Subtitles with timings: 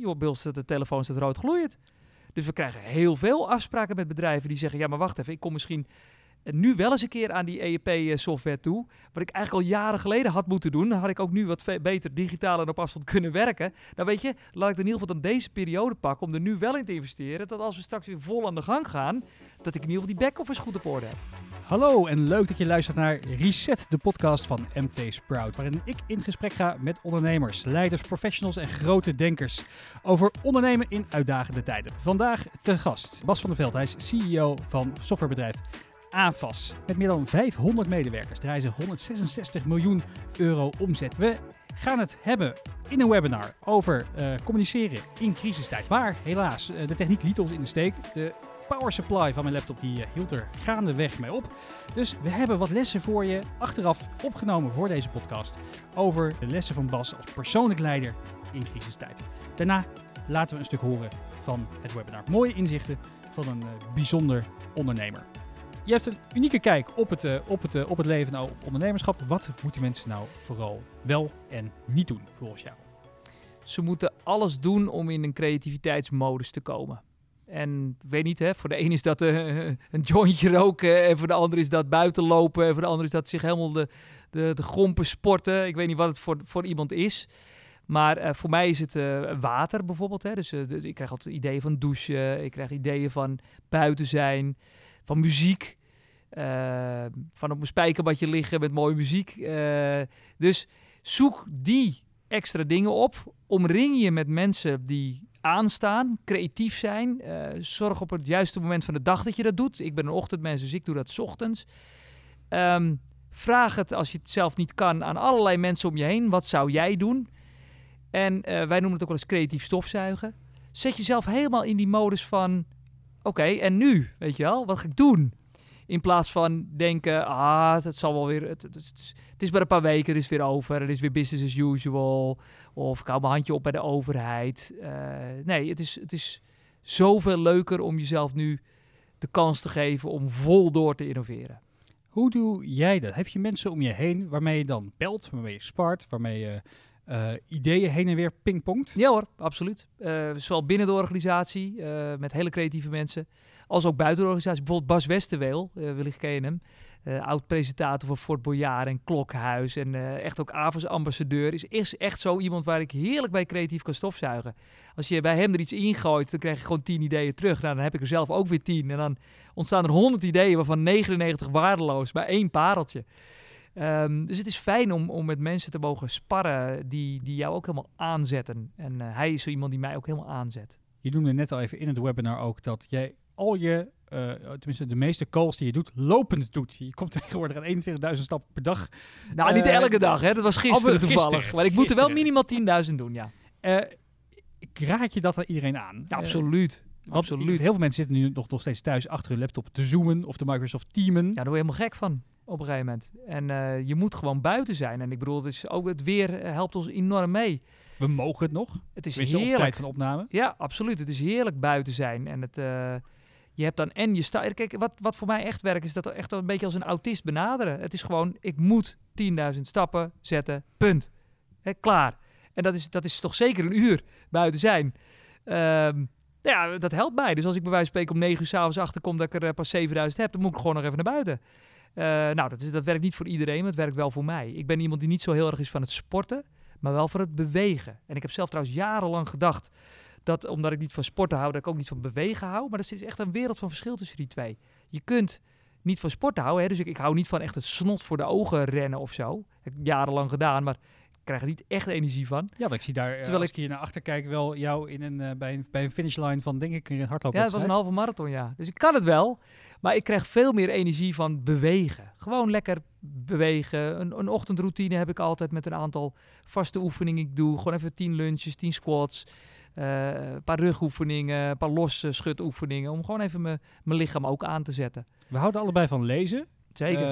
[0.00, 1.78] joh, bij ons de telefoon staat rood gloeiend.
[2.32, 5.40] Dus we krijgen heel veel afspraken met bedrijven die zeggen, ja, maar wacht even, ik
[5.40, 5.86] kom misschien
[6.44, 8.86] nu wel eens een keer aan die EEP-software toe.
[9.12, 10.88] Wat ik eigenlijk al jaren geleden had moeten doen.
[10.88, 13.74] Dan had ik ook nu wat beter digitaal en op afstand kunnen werken.
[13.96, 16.56] Nou weet je, laat ik in ieder geval dan deze periode pakken om er nu
[16.58, 17.48] wel in te investeren.
[17.48, 19.24] Dat als we straks weer vol aan de gang gaan,
[19.62, 21.16] dat ik in ieder geval die back-office goed op orde heb.
[21.62, 25.56] Hallo en leuk dat je luistert naar Reset, de podcast van MT Sprout.
[25.56, 29.64] Waarin ik in gesprek ga met ondernemers, leiders, professionals en grote denkers
[30.02, 31.92] over ondernemen in uitdagende tijden.
[31.98, 36.74] Vandaag te gast Bas van der Veld, hij is CEO van softwarebedrijf AFAS.
[36.86, 40.02] Met meer dan 500 medewerkers draaien ze 166 miljoen
[40.38, 41.16] euro omzet.
[41.16, 41.36] We
[41.74, 42.52] gaan het hebben
[42.88, 45.88] in een webinar over uh, communiceren in crisistijd.
[45.88, 47.94] Maar helaas, uh, de techniek liet ons in de steek.
[48.14, 48.32] De
[48.68, 51.54] power supply van mijn laptop die, uh, hield er gaandeweg mee op.
[51.94, 55.58] Dus we hebben wat lessen voor je achteraf opgenomen voor deze podcast.
[55.94, 58.14] Over de lessen van Bas als persoonlijk leider
[58.52, 59.20] in crisistijd.
[59.56, 59.84] Daarna
[60.26, 61.08] laten we een stuk horen
[61.42, 62.22] van het webinar.
[62.30, 62.98] Mooie inzichten
[63.30, 63.62] van een
[63.94, 65.29] bijzonder ondernemer.
[65.90, 68.50] Je hebt een unieke kijk op het, uh, op het, uh, op het leven, nou,
[68.50, 69.20] op ondernemerschap.
[69.26, 72.74] Wat moeten mensen nou vooral wel en niet doen volgens jou?
[73.64, 77.02] Ze moeten alles doen om in een creativiteitsmodus te komen.
[77.46, 81.26] En weet niet, hè, voor de een is dat uh, een jointje roken en voor
[81.26, 83.88] de ander is dat buiten lopen en voor de ander is dat zich helemaal de,
[84.30, 85.66] de, de gompen sporten.
[85.66, 87.28] Ik weet niet wat het voor, voor iemand is.
[87.86, 88.94] Maar voor mij is het
[89.40, 90.22] water bijvoorbeeld.
[90.22, 90.34] Hè.
[90.34, 94.56] Dus ik krijg altijd ideeën van douchen, ik krijg ideeën van buiten zijn
[95.04, 95.78] van muziek.
[96.38, 99.36] Uh, van op een spijkerbadje liggen met mooie muziek.
[99.36, 100.00] Uh,
[100.38, 100.68] dus
[101.02, 103.34] zoek die extra dingen op.
[103.46, 107.20] Omring je met mensen die aanstaan, creatief zijn.
[107.24, 109.80] Uh, zorg op het juiste moment van de dag dat je dat doet.
[109.80, 111.66] Ik ben een ochtendmens, dus ik doe dat ochtends.
[112.48, 116.28] Um, vraag het als je het zelf niet kan aan allerlei mensen om je heen.
[116.28, 117.28] Wat zou jij doen?
[118.10, 120.34] En wij noemen het ook wel eens creatief stofzuigen.
[120.70, 122.64] Zet jezelf helemaal in die modus van
[123.22, 124.08] oké, en nu?
[124.18, 125.32] Weet je wel, wat ga ik doen?
[125.90, 129.66] In plaats van denken, ah, het zal wel weer, het, het, het, is maar een
[129.66, 132.38] paar weken, het is weer over, het is weer business as usual.
[132.74, 134.72] Of ik hou mijn handje op bij de overheid.
[134.80, 134.88] Uh,
[135.44, 136.42] nee, het is, het is
[136.82, 138.60] zoveel leuker om jezelf nu
[139.18, 141.60] de kans te geven om vol door te innoveren.
[142.08, 143.14] Hoe doe jij dat?
[143.14, 146.62] Heb je mensen om je heen waarmee je dan belt, waarmee je spart, waarmee je
[147.08, 148.92] uh, ideeën heen en weer pingpongt?
[148.96, 149.86] Ja hoor, absoluut.
[149.98, 153.26] Uh, zowel binnen de organisatie, uh, met hele creatieve mensen,
[153.70, 154.62] als ook buiten de organisatie.
[154.62, 156.60] Bijvoorbeeld Bas Westerweel, wellicht ken hem.
[157.20, 161.52] Oud-presentator voor Fort Boyard en Klokhuis en echt ook AVOS-ambassadeur.
[161.52, 164.54] Is, is echt zo iemand waar ik heerlijk bij creatief kan stofzuigen.
[164.94, 167.62] Als je bij hem er iets ingooit, dan krijg je gewoon tien ideeën terug.
[167.62, 168.90] Nou, dan heb ik er zelf ook weer tien.
[168.90, 169.16] En dan
[169.54, 173.04] ontstaan er honderd ideeën, waarvan 99 waardeloos, maar één pareltje.
[173.74, 177.54] Um, dus het is fijn om, om met mensen te mogen sparren die, die jou
[177.54, 178.72] ook helemaal aanzetten.
[178.76, 180.78] En uh, hij is zo iemand die mij ook helemaal aanzet.
[181.00, 184.86] Je noemde net al even in het webinar ook dat jij al je, uh, tenminste
[184.86, 186.76] de meeste calls die je doet, lopend doet.
[186.78, 188.88] Je komt tegenwoordig aan 21.000 stappen per dag.
[189.34, 190.34] Nou, niet uh, elke dag, hè.
[190.34, 191.22] Dat was gisteren toevallig.
[191.22, 192.44] Gisteren, maar ik moet er wel minimaal
[192.88, 193.30] 10.000 doen, ja.
[194.58, 196.04] ik raad je dat aan iedereen aan.
[196.08, 196.82] Ja, absoluut.
[197.08, 197.60] Absoluut.
[197.60, 200.36] Heel veel mensen zitten nu nog, nog steeds thuis achter hun laptop te zoomen of
[200.36, 201.26] de Microsoft Teamen.
[201.26, 203.10] Ja, daar word je helemaal gek van op een gegeven moment.
[203.26, 205.00] En uh, je moet gewoon buiten zijn.
[205.00, 207.62] En ik bedoel, het, is ook het weer helpt ons enorm mee.
[207.96, 208.78] We mogen het nog.
[208.94, 209.60] Het is Tenminste, heerlijk.
[209.60, 210.26] Tijd van opname.
[210.28, 210.98] Ja, absoluut.
[210.98, 212.26] Het is heerlijk buiten zijn.
[212.26, 212.94] En het, uh,
[213.60, 214.54] je hebt dan en je staat.
[214.54, 217.24] Kijk, wat, wat voor mij echt werkt, is dat echt een beetje als een autist
[217.24, 217.80] benaderen.
[217.80, 218.96] Het is gewoon, ik moet
[219.54, 220.64] 10.000 stappen zetten.
[220.76, 221.10] Punt.
[221.80, 222.18] Klaar.
[222.54, 224.94] En dat is, dat is toch zeker een uur buiten zijn.
[225.44, 226.08] Um,
[226.42, 227.34] ja, dat helpt mij.
[227.34, 229.54] Dus als ik bij wijze van spreken om 9 uur s'avonds achterkom dat ik er
[229.54, 231.40] pas 7000 heb, dan moet ik gewoon nog even naar buiten.
[231.94, 232.04] Uh,
[232.36, 234.50] nou, dat, is, dat werkt niet voor iedereen, maar het werkt wel voor mij.
[234.50, 236.44] Ik ben iemand die niet zo heel erg is van het sporten,
[236.80, 237.98] maar wel van het bewegen.
[238.06, 239.70] En ik heb zelf trouwens jarenlang gedacht
[240.30, 242.68] dat, omdat ik niet van sporten hou, dat ik ook niet van bewegen hou.
[242.70, 244.58] Maar er is echt een wereld van verschil tussen die twee.
[244.88, 245.40] Je kunt
[245.82, 246.68] niet van sporten houden, hè?
[246.68, 249.28] dus ik, ik hou niet van echt het snot voor de ogen rennen of zo.
[249.34, 250.76] Dat heb ik jarenlang gedaan, maar
[251.24, 252.48] krijg er niet echt energie van.
[252.56, 255.20] Ja, maar ik zie daar, terwijl ik hier naar achter kijk, wel jou in een,
[255.20, 257.38] uh, bij, een, bij een finishline van, denk ik, een hardlopen.
[257.38, 258.54] Ja, het was een halve marathon, ja.
[258.56, 259.38] Dus ik kan het wel,
[259.80, 262.12] maar ik krijg veel meer energie van bewegen.
[262.16, 264.00] Gewoon lekker bewegen.
[264.00, 266.14] Een, een ochtendroutine heb ik altijd met een aantal
[266.44, 267.24] vaste oefeningen.
[267.24, 269.26] Ik doe gewoon even tien lunches, tien squats.
[269.80, 272.90] Uh, een paar rugoefeningen, een paar losse schutoefeningen.
[272.90, 275.06] Om gewoon even mijn lichaam ook aan te zetten.
[275.28, 276.46] We houden allebei van lezen.
[276.72, 277.02] Zeker.
[277.02, 277.08] Uh,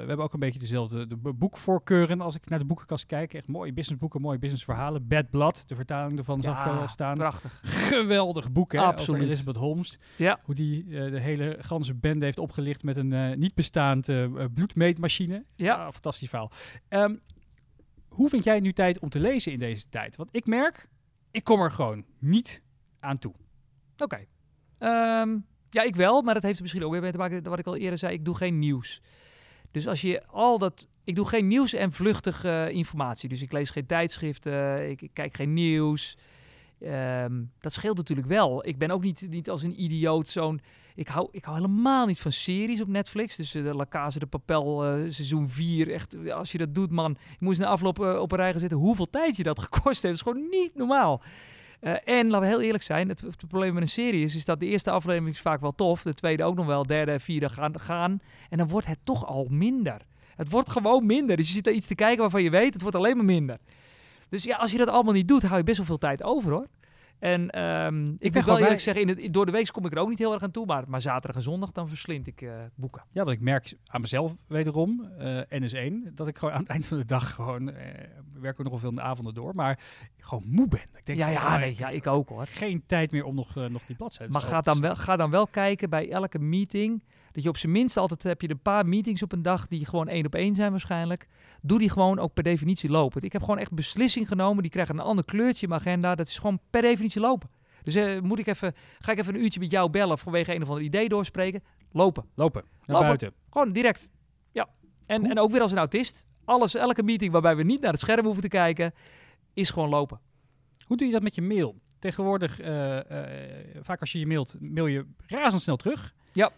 [0.00, 3.34] we hebben ook een beetje dezelfde de boekvoorkeuren als ik naar de boekenkast kijk.
[3.34, 5.08] Echt mooie businessboeken, mooie businessverhalen.
[5.08, 7.16] Bad Blood, de vertaling ervan zag ik wel staan.
[7.16, 7.60] prachtig.
[7.64, 9.08] Geweldig boek, hè, Absoluut.
[9.08, 9.98] over Elizabeth Holmes.
[10.16, 10.38] Ja.
[10.42, 14.06] Hoe die uh, de hele ganse bende heeft opgelicht met een uh, niet bestaand
[14.54, 15.44] bloedmeetmachine.
[15.56, 15.74] Ja.
[15.74, 16.50] Ah, fantastisch verhaal.
[16.88, 17.20] Um,
[18.08, 20.16] hoe vind jij nu tijd om te lezen in deze tijd?
[20.16, 20.88] Want ik merk,
[21.30, 22.62] ik kom er gewoon niet
[23.00, 23.34] aan toe.
[23.96, 24.26] Oké.
[24.78, 25.38] Ehm,
[25.70, 27.66] ja, ik wel, maar dat heeft misschien ook weer mee te maken met wat ik
[27.66, 28.12] al eerder zei.
[28.12, 29.02] Ik doe geen nieuws.
[29.70, 30.88] Dus als je al dat...
[31.04, 33.28] Ik doe geen nieuws en vluchtige eh, informatie.
[33.28, 36.16] Dus ik lees geen tijdschriften, ik kijk geen nieuws.
[36.80, 38.66] Ehm, dat scheelt natuurlijk wel.
[38.66, 40.60] Ik ben ook niet, niet als een idioot zo'n...
[40.94, 43.36] Ik hou, ik hou helemaal niet van series op Netflix.
[43.36, 45.92] Dus uh, de La de Papel uh, seizoen 4.
[45.92, 47.16] Echt, als je dat doet, man.
[47.28, 48.78] Je moest na afloop uh, op een rij gaan zitten.
[48.78, 50.02] Hoeveel tijd je dat gekost heeft.
[50.02, 51.22] Dat is gewoon niet normaal.
[52.04, 54.66] En laten we heel eerlijk zijn, het, probleem met een serie is, is dat de
[54.66, 58.20] eerste aflevering is vaak wel tof, de tweede ook nog wel, derde vierde gaan, gaan.
[58.50, 60.00] En dan wordt het toch al minder.
[60.36, 61.36] Het wordt gewoon minder.
[61.36, 63.58] Dus je zit er iets te kijken waarvan je weet, het wordt alleen maar minder.
[64.28, 66.50] Dus ja, als je dat allemaal niet doet, hou je best wel veel tijd over
[66.50, 66.66] hoor.
[67.18, 68.78] En um, ik, moet wel eerlijk bij...
[68.78, 70.66] zeggen, in het, door de week kom ik er ook niet heel erg aan toe.
[70.66, 73.02] Maar, maar zaterdag en zondag dan verslind ik uh, boeken.
[73.12, 76.86] Ja, want ik merk aan mezelf wederom, uh, NS1, dat ik gewoon aan het eind
[76.86, 77.74] van de dag gewoon, uh,
[78.40, 79.78] werk ook nog wel veel in de avonden door, maar
[80.18, 80.80] gewoon moe ben.
[80.96, 82.46] Ik denk ja, ja, nee, ja, ik ook hoor.
[82.46, 85.46] Geen tijd meer om nog, nog die bladzijden Maar ga dan, wel, ga dan wel
[85.46, 87.02] kijken bij elke meeting,
[87.38, 89.86] dat je op zijn minst altijd heb je een paar meetings op een dag die
[89.86, 91.28] gewoon één op één zijn waarschijnlijk.
[91.62, 93.22] Doe die gewoon ook per definitie lopen.
[93.22, 94.62] Ik heb gewoon echt beslissing genomen.
[94.62, 96.14] Die krijgen een ander kleurtje in mijn agenda.
[96.14, 97.48] Dat is gewoon per definitie lopen.
[97.82, 100.62] Dus uh, moet ik even, ga ik even een uurtje met jou bellen vanwege een
[100.62, 101.62] of ander idee doorspreken?
[101.92, 102.24] Lopen.
[102.34, 102.62] Lopen.
[102.62, 103.06] Naar lopen.
[103.06, 103.32] buiten.
[103.50, 104.08] Gewoon direct.
[104.52, 104.68] Ja.
[105.06, 106.24] En, en ook weer als een autist.
[106.44, 108.94] Alles, elke meeting waarbij we niet naar het scherm hoeven te kijken,
[109.54, 110.20] is gewoon lopen.
[110.84, 111.74] Hoe doe je dat met je mail?
[111.98, 113.00] Tegenwoordig, uh, uh,
[113.80, 116.14] vaak als je je mailt, mail je razendsnel terug.
[116.32, 116.50] Ja.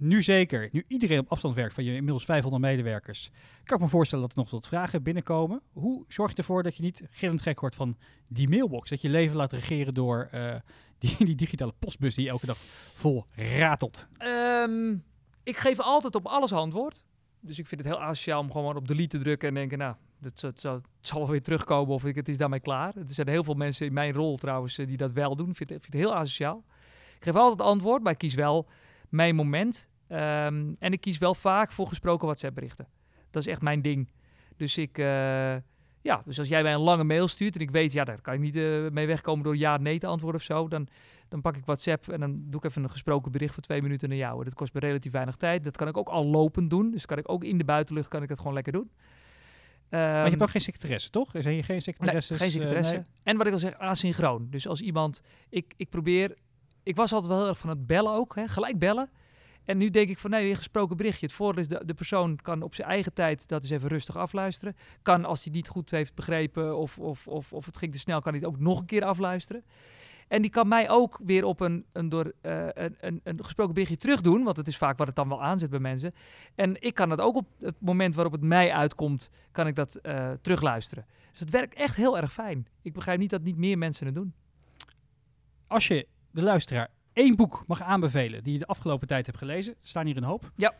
[0.00, 3.30] Nu zeker, nu iedereen op afstand werkt van je inmiddels 500 medewerkers,
[3.64, 5.60] kan ik me voorstellen dat er nog wat vragen binnenkomen.
[5.72, 7.96] Hoe zorg je ervoor dat je niet gillend gek wordt van
[8.28, 8.90] die mailbox?
[8.90, 10.54] Dat je leven laat regeren door uh,
[10.98, 12.56] die, die, digitale postbus die elke dag
[12.94, 14.08] vol ratelt?
[14.22, 15.04] Um,
[15.42, 17.04] ik geef altijd op alles antwoord.
[17.40, 19.94] Dus ik vind het heel asociaal om gewoon op delete te drukken en denken, nou,
[20.18, 22.96] dat, dat, zal wel weer terugkomen of ik, het is daarmee klaar.
[22.96, 25.50] Er zijn heel veel mensen in mijn rol trouwens die dat wel doen.
[25.50, 26.64] Ik vind, vind het heel asociaal.
[27.16, 28.68] Ik geef altijd antwoord, maar ik kies wel
[29.08, 29.88] mijn moment.
[30.12, 32.86] Um, en ik kies wel vaak voor gesproken WhatsApp-berichten.
[33.30, 34.10] Dat is echt mijn ding.
[34.56, 35.04] Dus ik, uh,
[36.00, 38.34] ja, dus als jij mij een lange mail stuurt en ik weet, ja, daar kan
[38.34, 40.88] ik niet uh, mee wegkomen door ja, nee te antwoorden of zo, dan,
[41.28, 44.08] dan pak ik WhatsApp en dan doe ik even een gesproken bericht voor twee minuten
[44.08, 44.44] naar jou.
[44.44, 45.64] Dat kost me relatief weinig tijd.
[45.64, 46.90] Dat kan ik ook al lopend doen.
[46.90, 48.90] Dus kan ik ook in de buitenlucht kan ik dat gewoon lekker doen.
[49.90, 51.30] Um, maar je hebt ook geen secretaresse, toch?
[51.32, 52.32] Zijn je geen secretaresse?
[52.32, 52.92] Nee, geen secretaresse.
[52.92, 53.08] Uh, nee.
[53.22, 54.46] En wat ik al zeg, asynchroon.
[54.50, 56.36] Dus als iemand, ik, ik probeer,
[56.82, 59.10] ik was altijd wel heel erg van het bellen ook, hè, gelijk bellen.
[59.70, 61.26] En nu denk ik van nee, weer gesproken berichtje.
[61.26, 64.16] Het voordeel is de, de persoon kan op zijn eigen tijd dat eens even rustig
[64.16, 64.76] afluisteren.
[65.02, 68.20] Kan als hij niet goed heeft begrepen of, of, of, of het ging te snel,
[68.20, 69.64] kan hij het ook nog een keer afluisteren.
[70.28, 73.74] En die kan mij ook weer op een, een, door, uh, een, een, een gesproken
[73.74, 74.42] berichtje terug doen.
[74.42, 76.14] Want het is vaak wat het dan wel aanzet bij mensen.
[76.54, 79.98] En ik kan dat ook op het moment waarop het mij uitkomt, kan ik dat
[80.02, 81.06] uh, terugluisteren.
[81.30, 82.66] Dus het werkt echt heel erg fijn.
[82.82, 84.34] Ik begrijp niet dat niet meer mensen het doen.
[85.66, 89.72] Als je de luisteraar één boek mag aanbevelen die je de afgelopen tijd hebt gelezen,
[89.72, 90.50] er staan hier een hoop.
[90.56, 90.74] Ja.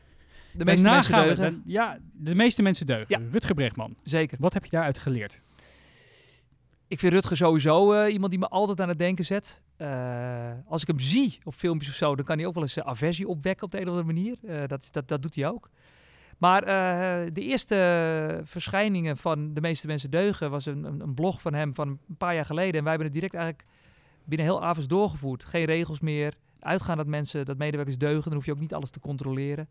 [0.53, 1.53] De meeste Daarna mensen deugen.
[1.53, 3.21] dan- ja, de meeste mensen deugen.
[3.23, 3.29] Ja.
[3.31, 4.37] Rutger Bregman, Zeker.
[4.41, 5.43] wat heb je daaruit geleerd?
[6.89, 9.63] Ik vind Rutger sowieso eh, iemand die me altijd aan het denken zet.
[9.77, 12.77] Eh, als ik hem zie op filmpjes of zo, dan kan hij ook wel eens
[12.77, 14.37] eh, aversie opwekken op de een of andere manier.
[14.69, 15.71] Dat, dat, dat doet hij ook.
[16.39, 16.65] Maar
[17.33, 21.75] de eerste verschijningen van De meeste mensen deugen was een, een, een blog van hem
[21.75, 22.75] van een paar jaar geleden.
[22.75, 23.69] En wij hebben het direct eigenlijk
[24.25, 25.45] binnen heel Avens doorgevoerd.
[25.45, 26.35] Geen regels meer.
[26.61, 28.25] Uitgaan dat mensen, dat medewerkers deugen.
[28.25, 29.69] Dan hoef je ook niet alles te controleren.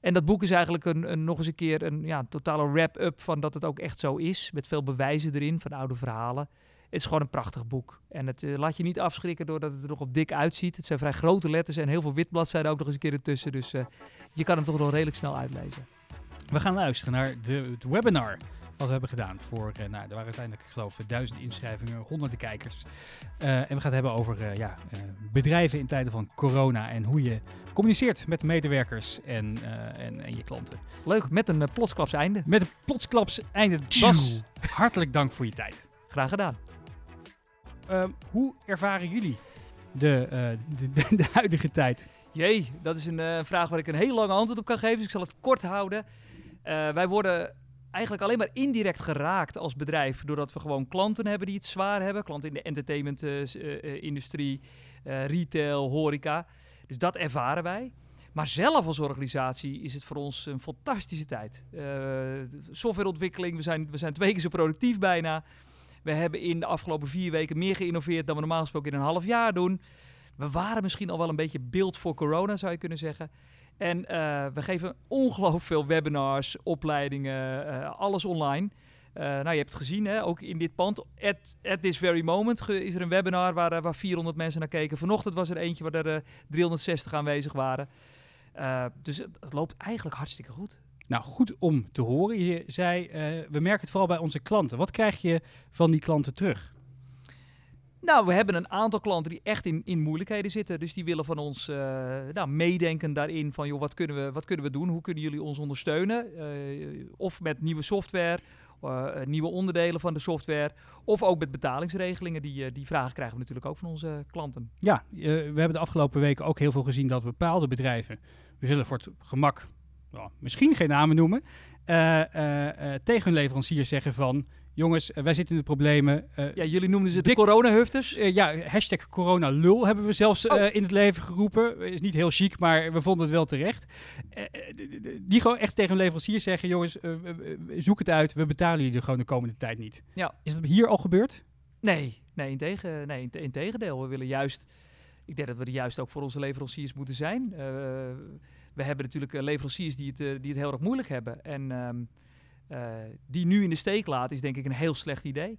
[0.00, 3.20] En dat boek is eigenlijk een, een, nog eens een keer een ja, totale wrap-up
[3.20, 4.50] van dat het ook echt zo is.
[4.52, 6.48] Met veel bewijzen erin van oude verhalen.
[6.84, 8.00] Het is gewoon een prachtig boek.
[8.08, 10.76] En het eh, laat je niet afschrikken doordat het er nog op dik uitziet.
[10.76, 13.12] Het zijn vrij grote letters en heel veel wit bladzijden ook nog eens een keer
[13.12, 13.52] ertussen.
[13.52, 13.84] Dus eh,
[14.32, 15.86] je kan hem toch nog redelijk snel uitlezen.
[16.50, 18.36] We gaan luisteren naar de, het webinar
[18.78, 19.38] wat we hebben gedaan.
[19.40, 22.84] Voor, eh, nou, er waren uiteindelijk, ik geloof, duizend inschrijvingen, honderden kijkers.
[23.38, 24.74] Eh, en we gaan het hebben over eh, ja,
[25.32, 27.40] bedrijven in tijden van corona en hoe je
[27.72, 29.56] communiceert met medewerkers en,
[29.96, 30.78] en, en je klanten.
[31.04, 32.42] Leuk, met een plotsklaps einde.
[32.46, 33.78] Met een plotsklaps einde.
[34.00, 35.86] Bas, hartelijk dank voor je tijd.
[36.08, 36.56] Graag gedaan.
[37.86, 39.36] Ehm, hoe ervaren jullie
[39.92, 40.28] de,
[40.78, 42.08] de, de, de huidige tijd?
[42.32, 44.96] Jee, dat is een vraag waar ik een heel lang antwoord op kan geven.
[44.96, 46.06] Dus ik zal het kort houden.
[46.92, 47.54] Wij worden
[47.98, 50.24] eigenlijk alleen maar indirect geraakt als bedrijf.
[50.24, 52.24] Doordat we gewoon klanten hebben die het zwaar hebben.
[52.24, 54.60] Klanten in de entertainment-industrie,
[55.04, 56.46] eh, retail, horeca.
[56.86, 57.92] Dus dat ervaren wij.
[58.32, 61.64] Maar zelf als organisatie is het voor ons een fantastische tijd.
[61.70, 61.82] Eh,
[62.70, 65.44] softwareontwikkeling, we zijn, we zijn twee keer zo productief bijna.
[66.02, 69.04] We hebben in de afgelopen vier weken meer geïnnoveerd dan we normaal gesproken in een
[69.04, 69.80] half jaar doen.
[70.36, 73.30] We waren misschien al wel een beetje beeld voor corona, zou je kunnen zeggen.
[73.78, 78.68] En eh, we geven ongelooflijk veel webinars, opleidingen, eh, alles online.
[79.14, 80.98] nou, je hebt het gezien, hè, ook in dit pand.
[80.98, 84.98] At, at this very moment is er een webinar waar, waar 400 mensen naar keken.
[84.98, 87.88] Vanochtend was er eentje waar er 360 aanwezig waren.
[89.02, 90.80] dus het, het loopt eigenlijk hartstikke goed.
[91.06, 92.44] Nou, goed om te horen.
[92.44, 93.08] Je zei,
[93.50, 94.78] we merken het vooral bij onze klanten.
[94.78, 96.76] Wat krijg je van die klanten terug?
[98.00, 100.80] Nou, we hebben een aantal klanten die echt in, in moeilijkheden zitten.
[100.80, 101.76] Dus die willen van ons uh,
[102.32, 104.88] nou, meedenken daarin van, joh, wat kunnen, we, wat kunnen we doen?
[104.88, 106.26] Hoe kunnen jullie ons ondersteunen?
[106.36, 108.38] Uh, of met nieuwe software,
[108.84, 110.72] uh, nieuwe onderdelen van de software.
[111.04, 112.42] Of ook met betalingsregelingen.
[112.42, 114.70] Die, die vragen krijgen we natuurlijk ook van onze klanten.
[114.78, 118.18] Ja, we hebben de afgelopen weken ook heel veel gezien dat bepaalde bedrijven,
[118.58, 119.68] we zullen voor het gemak
[120.10, 121.42] nou, misschien geen namen noemen,
[123.04, 124.46] tegen hun leveranciers zeggen van
[124.78, 126.28] jongens, eh, wij zitten in de problemen.
[126.38, 128.18] Uh, ja, jullie noemden ze de coronahufters.
[128.18, 130.74] Uh, ja, hashtag coronalul hebben we zelfs oh.
[130.74, 131.92] in het leven geroepen.
[131.92, 133.84] Is niet heel chic, maar we vonden het wel terecht.
[135.20, 136.96] die gewoon echt tegen hun leverancier zeggen, jongens,
[137.70, 138.32] zoek het uit.
[138.32, 140.02] We betalen jullie gewoon de komende tijd niet.
[140.14, 140.34] Ja.
[140.42, 141.44] Is dat hier al gebeurd?
[141.80, 144.02] Nee, nee, in, tegen, nee in, tegendeel.
[144.02, 144.66] We willen juist,
[145.24, 147.48] ik denk dat we er juist ook voor onze leveranciers moeten zijn.
[148.74, 151.44] we hebben natuurlijk leveranciers die het, die het heel erg moeilijk hebben.
[151.44, 151.72] En...
[151.72, 151.96] Ehm,
[152.68, 152.88] uh,
[153.26, 155.58] die nu in de steek laat, is denk ik een heel slecht idee.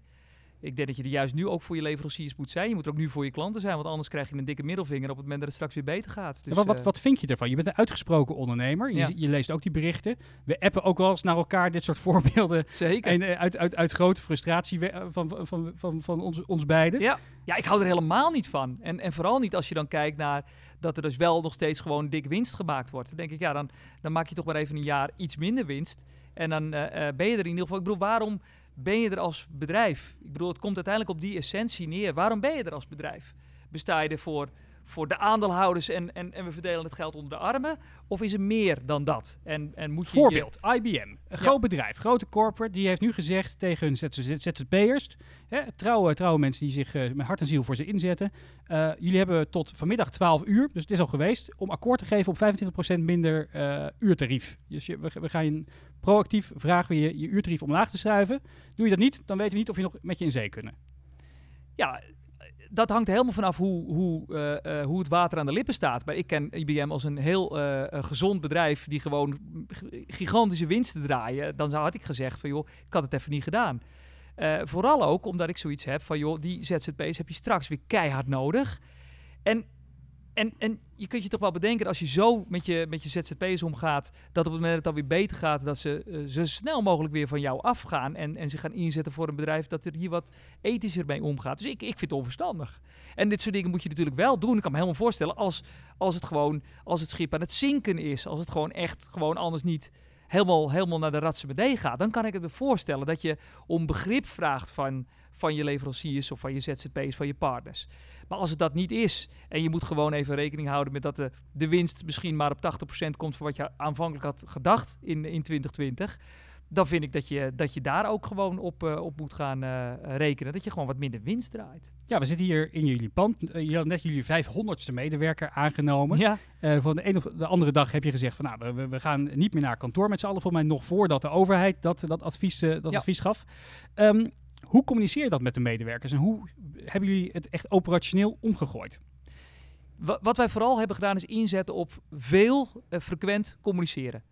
[0.61, 2.69] Ik denk dat je er juist nu ook voor je leveranciers moet zijn.
[2.69, 4.63] Je moet er ook nu voor je klanten zijn, want anders krijg je een dikke
[4.63, 6.41] middelvinger op het moment dat het straks weer beter gaat.
[6.43, 7.49] Dus, wat, wat, eh, wat, vind je ervan?
[7.49, 8.91] Je bent een uitgesproken ondernemer.
[8.91, 10.15] Je, je, leest ook die berichten.
[10.43, 12.65] We appen ook wel eens naar elkaar dit soort voorbeelden.
[12.71, 13.11] Zeker.
[13.11, 14.79] En uh, uit, uit, uit grote frustratie
[15.11, 16.99] van, van, van, van, van ons, ons beiden.
[16.99, 17.19] Ja.
[17.43, 18.77] ja, ik hou er helemaal niet van.
[18.81, 20.43] En, en vooral niet als je dan kijkt naar
[20.79, 23.07] dat er dus wel nog steeds gewoon dik winst gemaakt wordt.
[23.07, 23.69] Dan denk ik, ja, dan,
[24.01, 26.05] dan maak je toch maar even een jaar iets minder winst.
[26.39, 26.71] En dan uh,
[27.15, 27.77] ben je er in ieder geval.
[27.77, 28.41] Ik bedoel, waarom
[28.73, 30.15] ben je er als bedrijf?
[30.21, 32.13] Ik bedoel, het komt uiteindelijk op die essentie neer.
[32.13, 33.33] Waarom ben je er als bedrijf?
[33.69, 34.49] Besta je ervoor
[34.89, 37.77] voor de aandeelhouders en, en, en we verdelen het geld onder de armen?
[38.07, 39.39] Of is er meer dan dat?
[39.43, 41.15] En, en moet je Voorbeeld, IBM.
[41.27, 45.17] Een groot bedrijf, grote corporate, die heeft nu gezegd tegen hun ZZP'ers,
[45.75, 48.31] trouwe, trouwe mensen die zich uh, met hart en ziel voor ze inzetten,
[48.67, 52.05] uh, jullie hebben tot vanmiddag 12 uur, dus het is al geweest, om akkoord te
[52.05, 52.37] geven op
[52.97, 54.57] 25% minder uh, uurtarief.
[54.67, 55.63] Dus je, we, we gaan je
[55.99, 58.41] proactief vragen we je je uurtarief omlaag te schuiven.
[58.75, 60.49] Doe je dat niet, dan weten we niet of je nog met je in zee
[60.49, 60.73] kunnen.
[61.75, 62.01] Ja,
[62.69, 66.05] dat hangt helemaal vanaf hoe, hoe, uh, uh, hoe het water aan de lippen staat.
[66.05, 69.39] Maar ik ken IBM als een heel uh, gezond bedrijf die gewoon
[70.07, 71.55] gigantische winsten draaien.
[71.55, 73.81] Dan zou had ik gezegd van joh, ik had het even niet gedaan.
[74.63, 78.27] vooral ook omdat ik zoiets heb van joh, die ZZP's heb je straks weer keihard
[78.27, 78.79] nodig.
[79.43, 79.65] En
[80.39, 83.09] en, en je kunt je toch wel bedenken, als je zo met je, met je
[83.09, 86.27] ZZP'ers omgaat, dat op het moment dat het dan weer beter gaat, dat ze uh,
[86.27, 89.67] zo snel mogelijk weer van jou afgaan en, en zich gaan inzetten voor een bedrijf
[89.67, 90.31] dat er hier wat
[90.61, 91.57] ethischer mee omgaat.
[91.57, 92.81] Dus ik, ik vind het onverstandig.
[93.15, 94.55] En dit soort dingen moet je natuurlijk wel doen.
[94.55, 95.63] Ik kan me helemaal voorstellen als,
[95.97, 99.37] als het gewoon, als het schip aan het zinken is, als het gewoon echt gewoon
[99.37, 99.91] anders niet
[100.27, 103.85] helemaal, helemaal naar de ratse gaat, dan kan ik het me voorstellen dat je om
[103.85, 105.05] begrip vraagt van,
[105.39, 107.87] van je leveranciers of van je ZZP's, van je partners.
[108.27, 111.15] Maar als het dat niet is en je moet gewoon even rekening houden met dat
[111.15, 112.57] de, de winst misschien maar op
[113.05, 116.19] 80% komt van wat je aanvankelijk had gedacht in, in 2020
[116.69, 119.63] dan vind ik dat je, dat je daar ook gewoon op, uh, op moet gaan
[119.63, 120.53] uh, rekenen.
[120.53, 121.91] Dat je gewoon wat minder winst draait.
[122.05, 123.55] Ja, we zitten hier in jullie pand.
[123.55, 126.17] Uh, je had net jullie 500ste medewerker aangenomen.
[126.17, 126.37] Ja.
[126.81, 129.29] van de een of de andere dag heb je gezegd van nou, we, we gaan
[129.33, 130.41] niet meer naar kantoor met z'n allen.
[130.41, 133.45] Voor mij nog voordat de overheid dat, dat, advies, dat advies gaf.
[133.95, 134.31] Um,
[134.61, 136.49] hoe communiceer je dat met de medewerkers en hoe
[136.85, 139.01] hebben jullie het echt operationeel omgegooid?
[139.97, 144.23] Wat wij vooral hebben gedaan is inzetten op veel uh, frequent communiceren.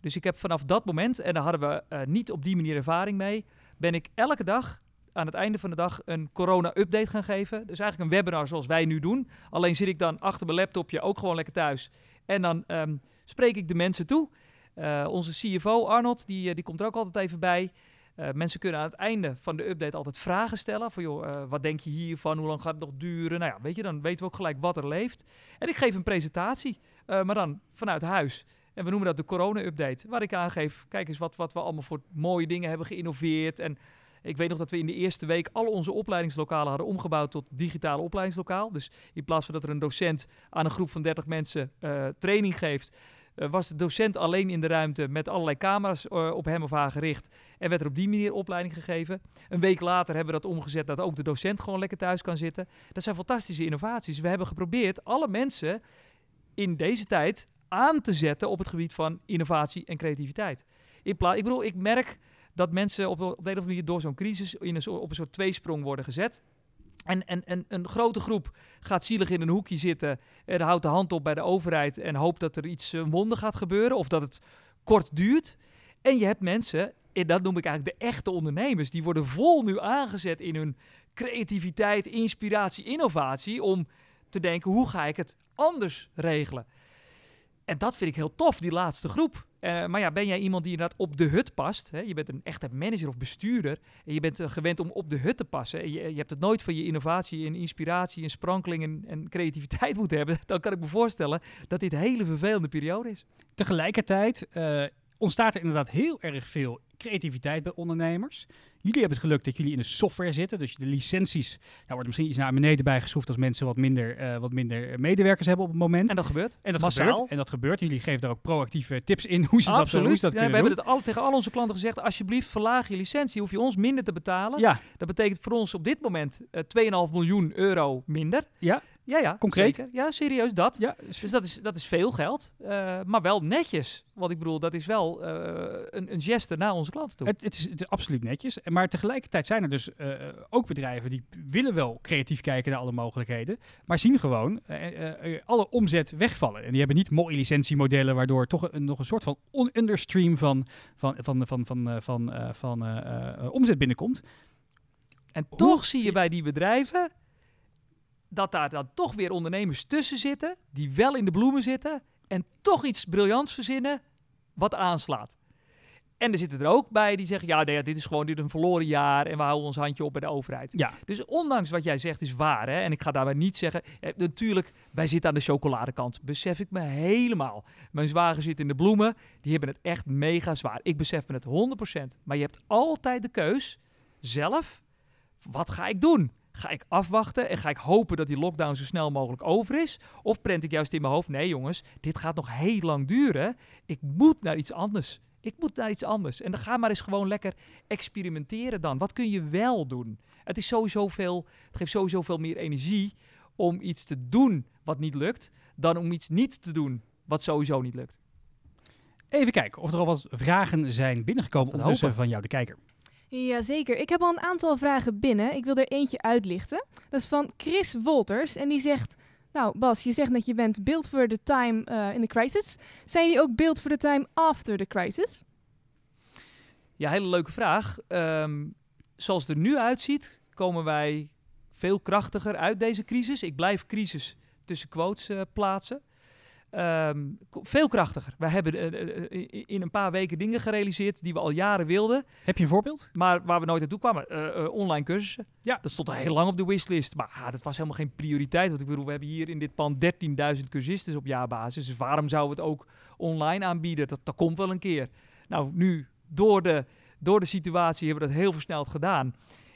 [0.00, 2.76] Dus ik heb vanaf dat moment, en daar hadden we uh, niet op die manier
[2.76, 3.44] ervaring mee,
[3.76, 7.66] ben ik elke dag aan het einde van de dag een corona-update gaan geven.
[7.66, 9.28] Dus eigenlijk een webinar zoals wij nu doen.
[9.50, 11.90] Alleen zit ik dan achter mijn laptopje ook gewoon lekker thuis.
[12.24, 14.28] En dan um, spreek ik de mensen toe.
[14.74, 17.72] Uh, onze CFO Arnold, die, die komt er ook altijd even bij.
[18.16, 20.90] Uh, mensen kunnen aan het einde van de update altijd vragen stellen.
[20.92, 22.38] Van joh, uh, wat denk je hiervan?
[22.38, 23.38] Hoe lang gaat het nog duren?
[23.38, 25.24] Nou ja, weet je, dan weten we ook gelijk wat er leeft.
[25.58, 28.44] En ik geef een presentatie, uh, maar dan vanuit huis.
[28.74, 30.08] En we noemen dat de corona-update.
[30.08, 33.58] Waar ik aangeef, kijk eens wat, wat we allemaal voor mooie dingen hebben geïnnoveerd.
[33.58, 33.78] En
[34.22, 37.46] ik weet nog dat we in de eerste week al onze opleidingslokalen hadden omgebouwd tot
[37.50, 38.72] digitale opleidingslokaal.
[38.72, 41.72] Dus in plaats van dat er een docent aan een groep van 30 mensen
[42.18, 42.96] training geeft,
[43.36, 46.90] was de docent alleen in de ruimte met allerlei camera's uh, op hem of haar
[46.90, 47.28] gericht.
[47.58, 49.20] En werd er op die manier opleiding gegeven.
[49.48, 52.36] Een week later hebben we dat omgezet dat ook de docent gewoon lekker thuis kan
[52.36, 52.68] zitten.
[52.92, 54.20] Dat zijn fantastische innovaties.
[54.20, 55.82] We hebben geprobeerd alle mensen
[56.54, 60.64] in deze tijd aan te zetten op het gebied van innovatie en creativiteit.
[61.02, 62.18] In ik bedoel, ik merk
[62.54, 65.08] dat mensen op, op de een of andere manier door zo'n crisis in een, op
[65.08, 66.40] een soort tweesprong worden gezet.
[67.06, 70.88] En, en, en een grote groep gaat zielig in een hoekje zitten en houdt de
[70.88, 74.08] hand op bij de overheid en hoopt dat er iets een wonder gaat gebeuren of
[74.08, 74.40] dat het
[74.84, 75.56] kort duurt.
[76.00, 78.90] En je hebt mensen en dat noem ik eigenlijk de echte ondernemers.
[78.90, 80.76] Die worden vol nu aangezet in hun
[81.14, 83.62] creativiteit, inspiratie, innovatie.
[83.62, 83.86] Om
[84.28, 86.66] te denken, hoe ga ik het anders regelen?
[87.66, 89.46] En dat vind ik heel tof, die laatste groep.
[89.60, 91.90] Uh, maar ja, ben jij iemand die inderdaad op de hut past?
[91.90, 92.00] Hè?
[92.00, 93.78] Je bent een echte manager of bestuurder.
[94.04, 95.82] En je bent uh, gewend om op de hut te passen.
[95.82, 99.96] En je, hebt het nooit van je innovatie en inspiratie en sprankeling en, en, creativiteit
[100.00, 100.38] moeten hebben.
[100.46, 103.24] Dan kan ik me voorstellen dat dit een hele vervelende periode is.
[103.54, 104.84] Tegelijkertijd uh,
[105.18, 108.46] ontstaat er inderdaad heel erg veel creativiteit bij ondernemers.
[108.80, 110.58] Jullie hebben het geluk dat jullie in de software zitten.
[110.58, 114.36] Dus de licenties, daar wordt misschien iets naar beneden bijgeschroefd als mensen wat minder, uh,
[114.36, 116.10] wat minder medewerkers hebben op het moment.
[116.10, 116.58] En dat gebeurt.
[116.62, 117.28] En dat gebeurt.
[117.28, 117.80] En dat gebeurt.
[117.80, 120.48] Jullie geven daar ook proactieve tips in hoe ze dat, hoe ze dat ja, kunnen
[120.48, 123.40] We hebben het al, tegen al onze klanten gezegd, alsjeblieft verlaag je licentie.
[123.40, 124.60] Hoef je ons minder te betalen.
[124.60, 124.80] Ja.
[124.96, 126.62] Dat betekent voor ons op dit moment uh,
[127.08, 128.46] 2,5 miljoen euro minder.
[128.58, 128.82] Ja.
[129.06, 129.36] Ja, ja.
[129.38, 129.74] Concreet?
[129.74, 129.90] Zeker.
[129.92, 130.76] Ja, serieus, dat.
[130.78, 130.96] Ja.
[131.06, 132.68] Dus dat is, dat is veel geld, uh,
[133.04, 134.04] maar wel netjes.
[134.12, 135.28] Want ik bedoel, dat is wel uh,
[135.90, 137.26] een, een geste naar onze klanten toe.
[137.26, 138.58] Het, het, is, het, is, absoluut netjes.
[138.64, 140.14] Maar tegelijkertijd zijn er dus uh,
[140.50, 143.58] ook bedrijven die willen wel creatief kijken naar alle mogelijkheden.
[143.84, 144.60] Maar zien gewoon
[145.44, 146.64] alle omzet wegvallen.
[146.64, 149.38] En die hebben niet mooie licentiemodellen, waardoor toch een, nog een soort van
[149.72, 152.82] understream van, van, van, van, van, van, van
[153.50, 154.20] omzet binnenkomt.
[155.32, 155.58] En Hoe?
[155.58, 157.10] toch zie je bij die bedrijven
[158.28, 162.44] dat daar dan toch weer ondernemers tussen zitten, die wel in de bloemen zitten en
[162.60, 164.00] toch iets briljants verzinnen
[164.54, 165.36] wat aanslaat.
[166.18, 168.48] En er zitten er ook bij die zeggen, ja, nee, dit is gewoon dit een
[168.48, 170.72] verloren jaar en we houden ons handje op bij de overheid.
[170.76, 170.92] Ja.
[171.04, 174.12] Dus ondanks wat jij zegt is waar, hè, en ik ga daarbij niet zeggen, eh,
[174.16, 177.64] natuurlijk, wij zitten aan de chocoladekant, besef ik me helemaal.
[177.92, 180.80] Mijn zwager zit in de bloemen, die hebben het echt mega zwaar.
[180.82, 182.16] Ik besef me het 100%.
[182.24, 183.78] Maar je hebt altijd de keus,
[184.20, 184.82] zelf,
[185.50, 186.32] wat ga ik doen?
[186.56, 190.00] Ga ik afwachten en ga ik hopen dat die lockdown zo snel mogelijk over is?
[190.22, 193.56] Of prent ik juist in mijn hoofd, nee jongens, dit gaat nog heel lang duren.
[193.84, 195.20] Ik moet naar iets anders.
[195.40, 196.40] Ik moet naar iets anders.
[196.40, 197.54] En dan ga maar eens gewoon lekker
[197.86, 198.98] experimenteren dan.
[198.98, 200.18] Wat kun je wel doen?
[200.44, 203.14] Het, is sowieso veel, het geeft sowieso veel meer energie
[203.56, 207.80] om iets te doen wat niet lukt, dan om iets niet te doen wat sowieso
[207.80, 208.18] niet lukt.
[209.28, 212.76] Even kijken of er al wat vragen zijn binnengekomen ondertussen van jou, de kijker.
[213.28, 213.96] Jazeker.
[213.96, 215.54] Ik heb al een aantal vragen binnen.
[215.54, 216.84] Ik wil er eentje uitlichten.
[217.08, 218.56] Dat is van Chris Wolters.
[218.56, 219.14] En die zegt...
[219.52, 221.78] Nou, Bas, je zegt dat je bent build for the time
[222.14, 222.76] in the crisis.
[223.04, 225.42] Zijn jullie ook build for the time after the crisis?
[226.96, 227.98] Ja, hele leuke vraag.
[228.08, 228.74] Um,
[229.16, 231.28] zoals het er nu uitziet, komen wij
[231.72, 233.42] veel krachtiger uit deze crisis.
[233.42, 236.02] Ik blijf crisis tussen quotes uh, plaatsen.
[236.70, 238.34] Um, veel krachtiger.
[238.38, 242.24] We hebben uh, uh, in een paar weken dingen gerealiseerd die we al jaren wilden.
[242.44, 243.08] Heb je een voorbeeld?
[243.12, 244.26] Maar waar we nooit naartoe kwamen.
[244.28, 245.46] Uh, online cursussen.
[245.62, 245.78] Ja.
[245.82, 247.14] Dat stond al heel lang op de wishlist.
[247.14, 248.68] Maar ah, dat was helemaal geen prioriteit.
[248.68, 250.04] Want ik bedoel, we hebben hier in dit pand
[250.56, 251.86] 13.000 cursisten op jaarbasis.
[251.86, 254.06] Dus waarom zouden we het ook online aanbieden?
[254.06, 255.08] Dat, dat komt wel een keer.
[255.48, 256.84] Nou, nu door de,
[257.18, 259.34] door de situatie hebben we dat heel versneld gedaan.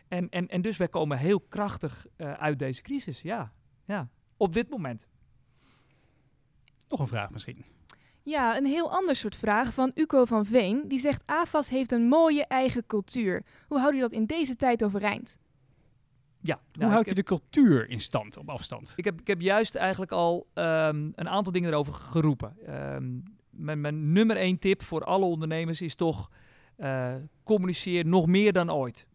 [0.09, 3.23] En, en, en dus wij komen heel krachtig uit deze crisis.
[3.23, 3.53] Ja,
[3.85, 5.07] ja, op dit moment.
[6.91, 7.65] Nog een vraag misschien.
[8.23, 10.89] Ja, een heel ander soort vraag van Uco van Veen.
[10.89, 13.45] Die zegt: AFAS heeft een mooie eigen cultuur.
[13.69, 15.39] Hoe houd je dat in deze tijd overeind?
[16.41, 18.93] Ja, Hoe nou, houd je de cultuur in stand op afstand?
[18.97, 22.57] Ik heb, ik heb juist eigenlijk al um, een aantal dingen erover geroepen.
[22.95, 26.31] Um, mijn, mijn, nummer één tip voor alle ondernemers is toch:
[26.79, 29.07] uh, communiceer nog meer dan ooit.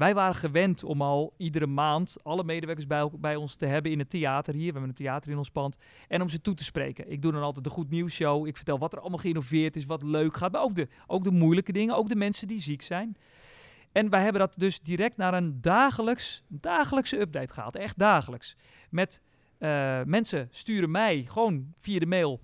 [0.00, 3.98] Wij waren gewend om al iedere maand alle medewerkers bij, bij, ons te hebben in
[3.98, 4.66] het theater hier.
[4.66, 5.78] We hebben een theater in ons pand.
[6.08, 7.10] En om ze toe te spreken.
[7.10, 8.46] Ik doe dan altijd de Goed Nieuws Show.
[8.46, 10.52] Ik vertel wat er allemaal geïnnoveerd is, wat leuk gaat.
[10.52, 13.16] Maar ook de, ook de moeilijke dingen, ook de mensen die ziek zijn.
[13.92, 17.76] En wij hebben dat dus direct naar een dagelijks, dagelijkse update gehaald.
[17.76, 18.56] Echt dagelijks.
[18.90, 19.20] Met
[19.58, 22.40] uh, mensen sturen mij gewoon via de mail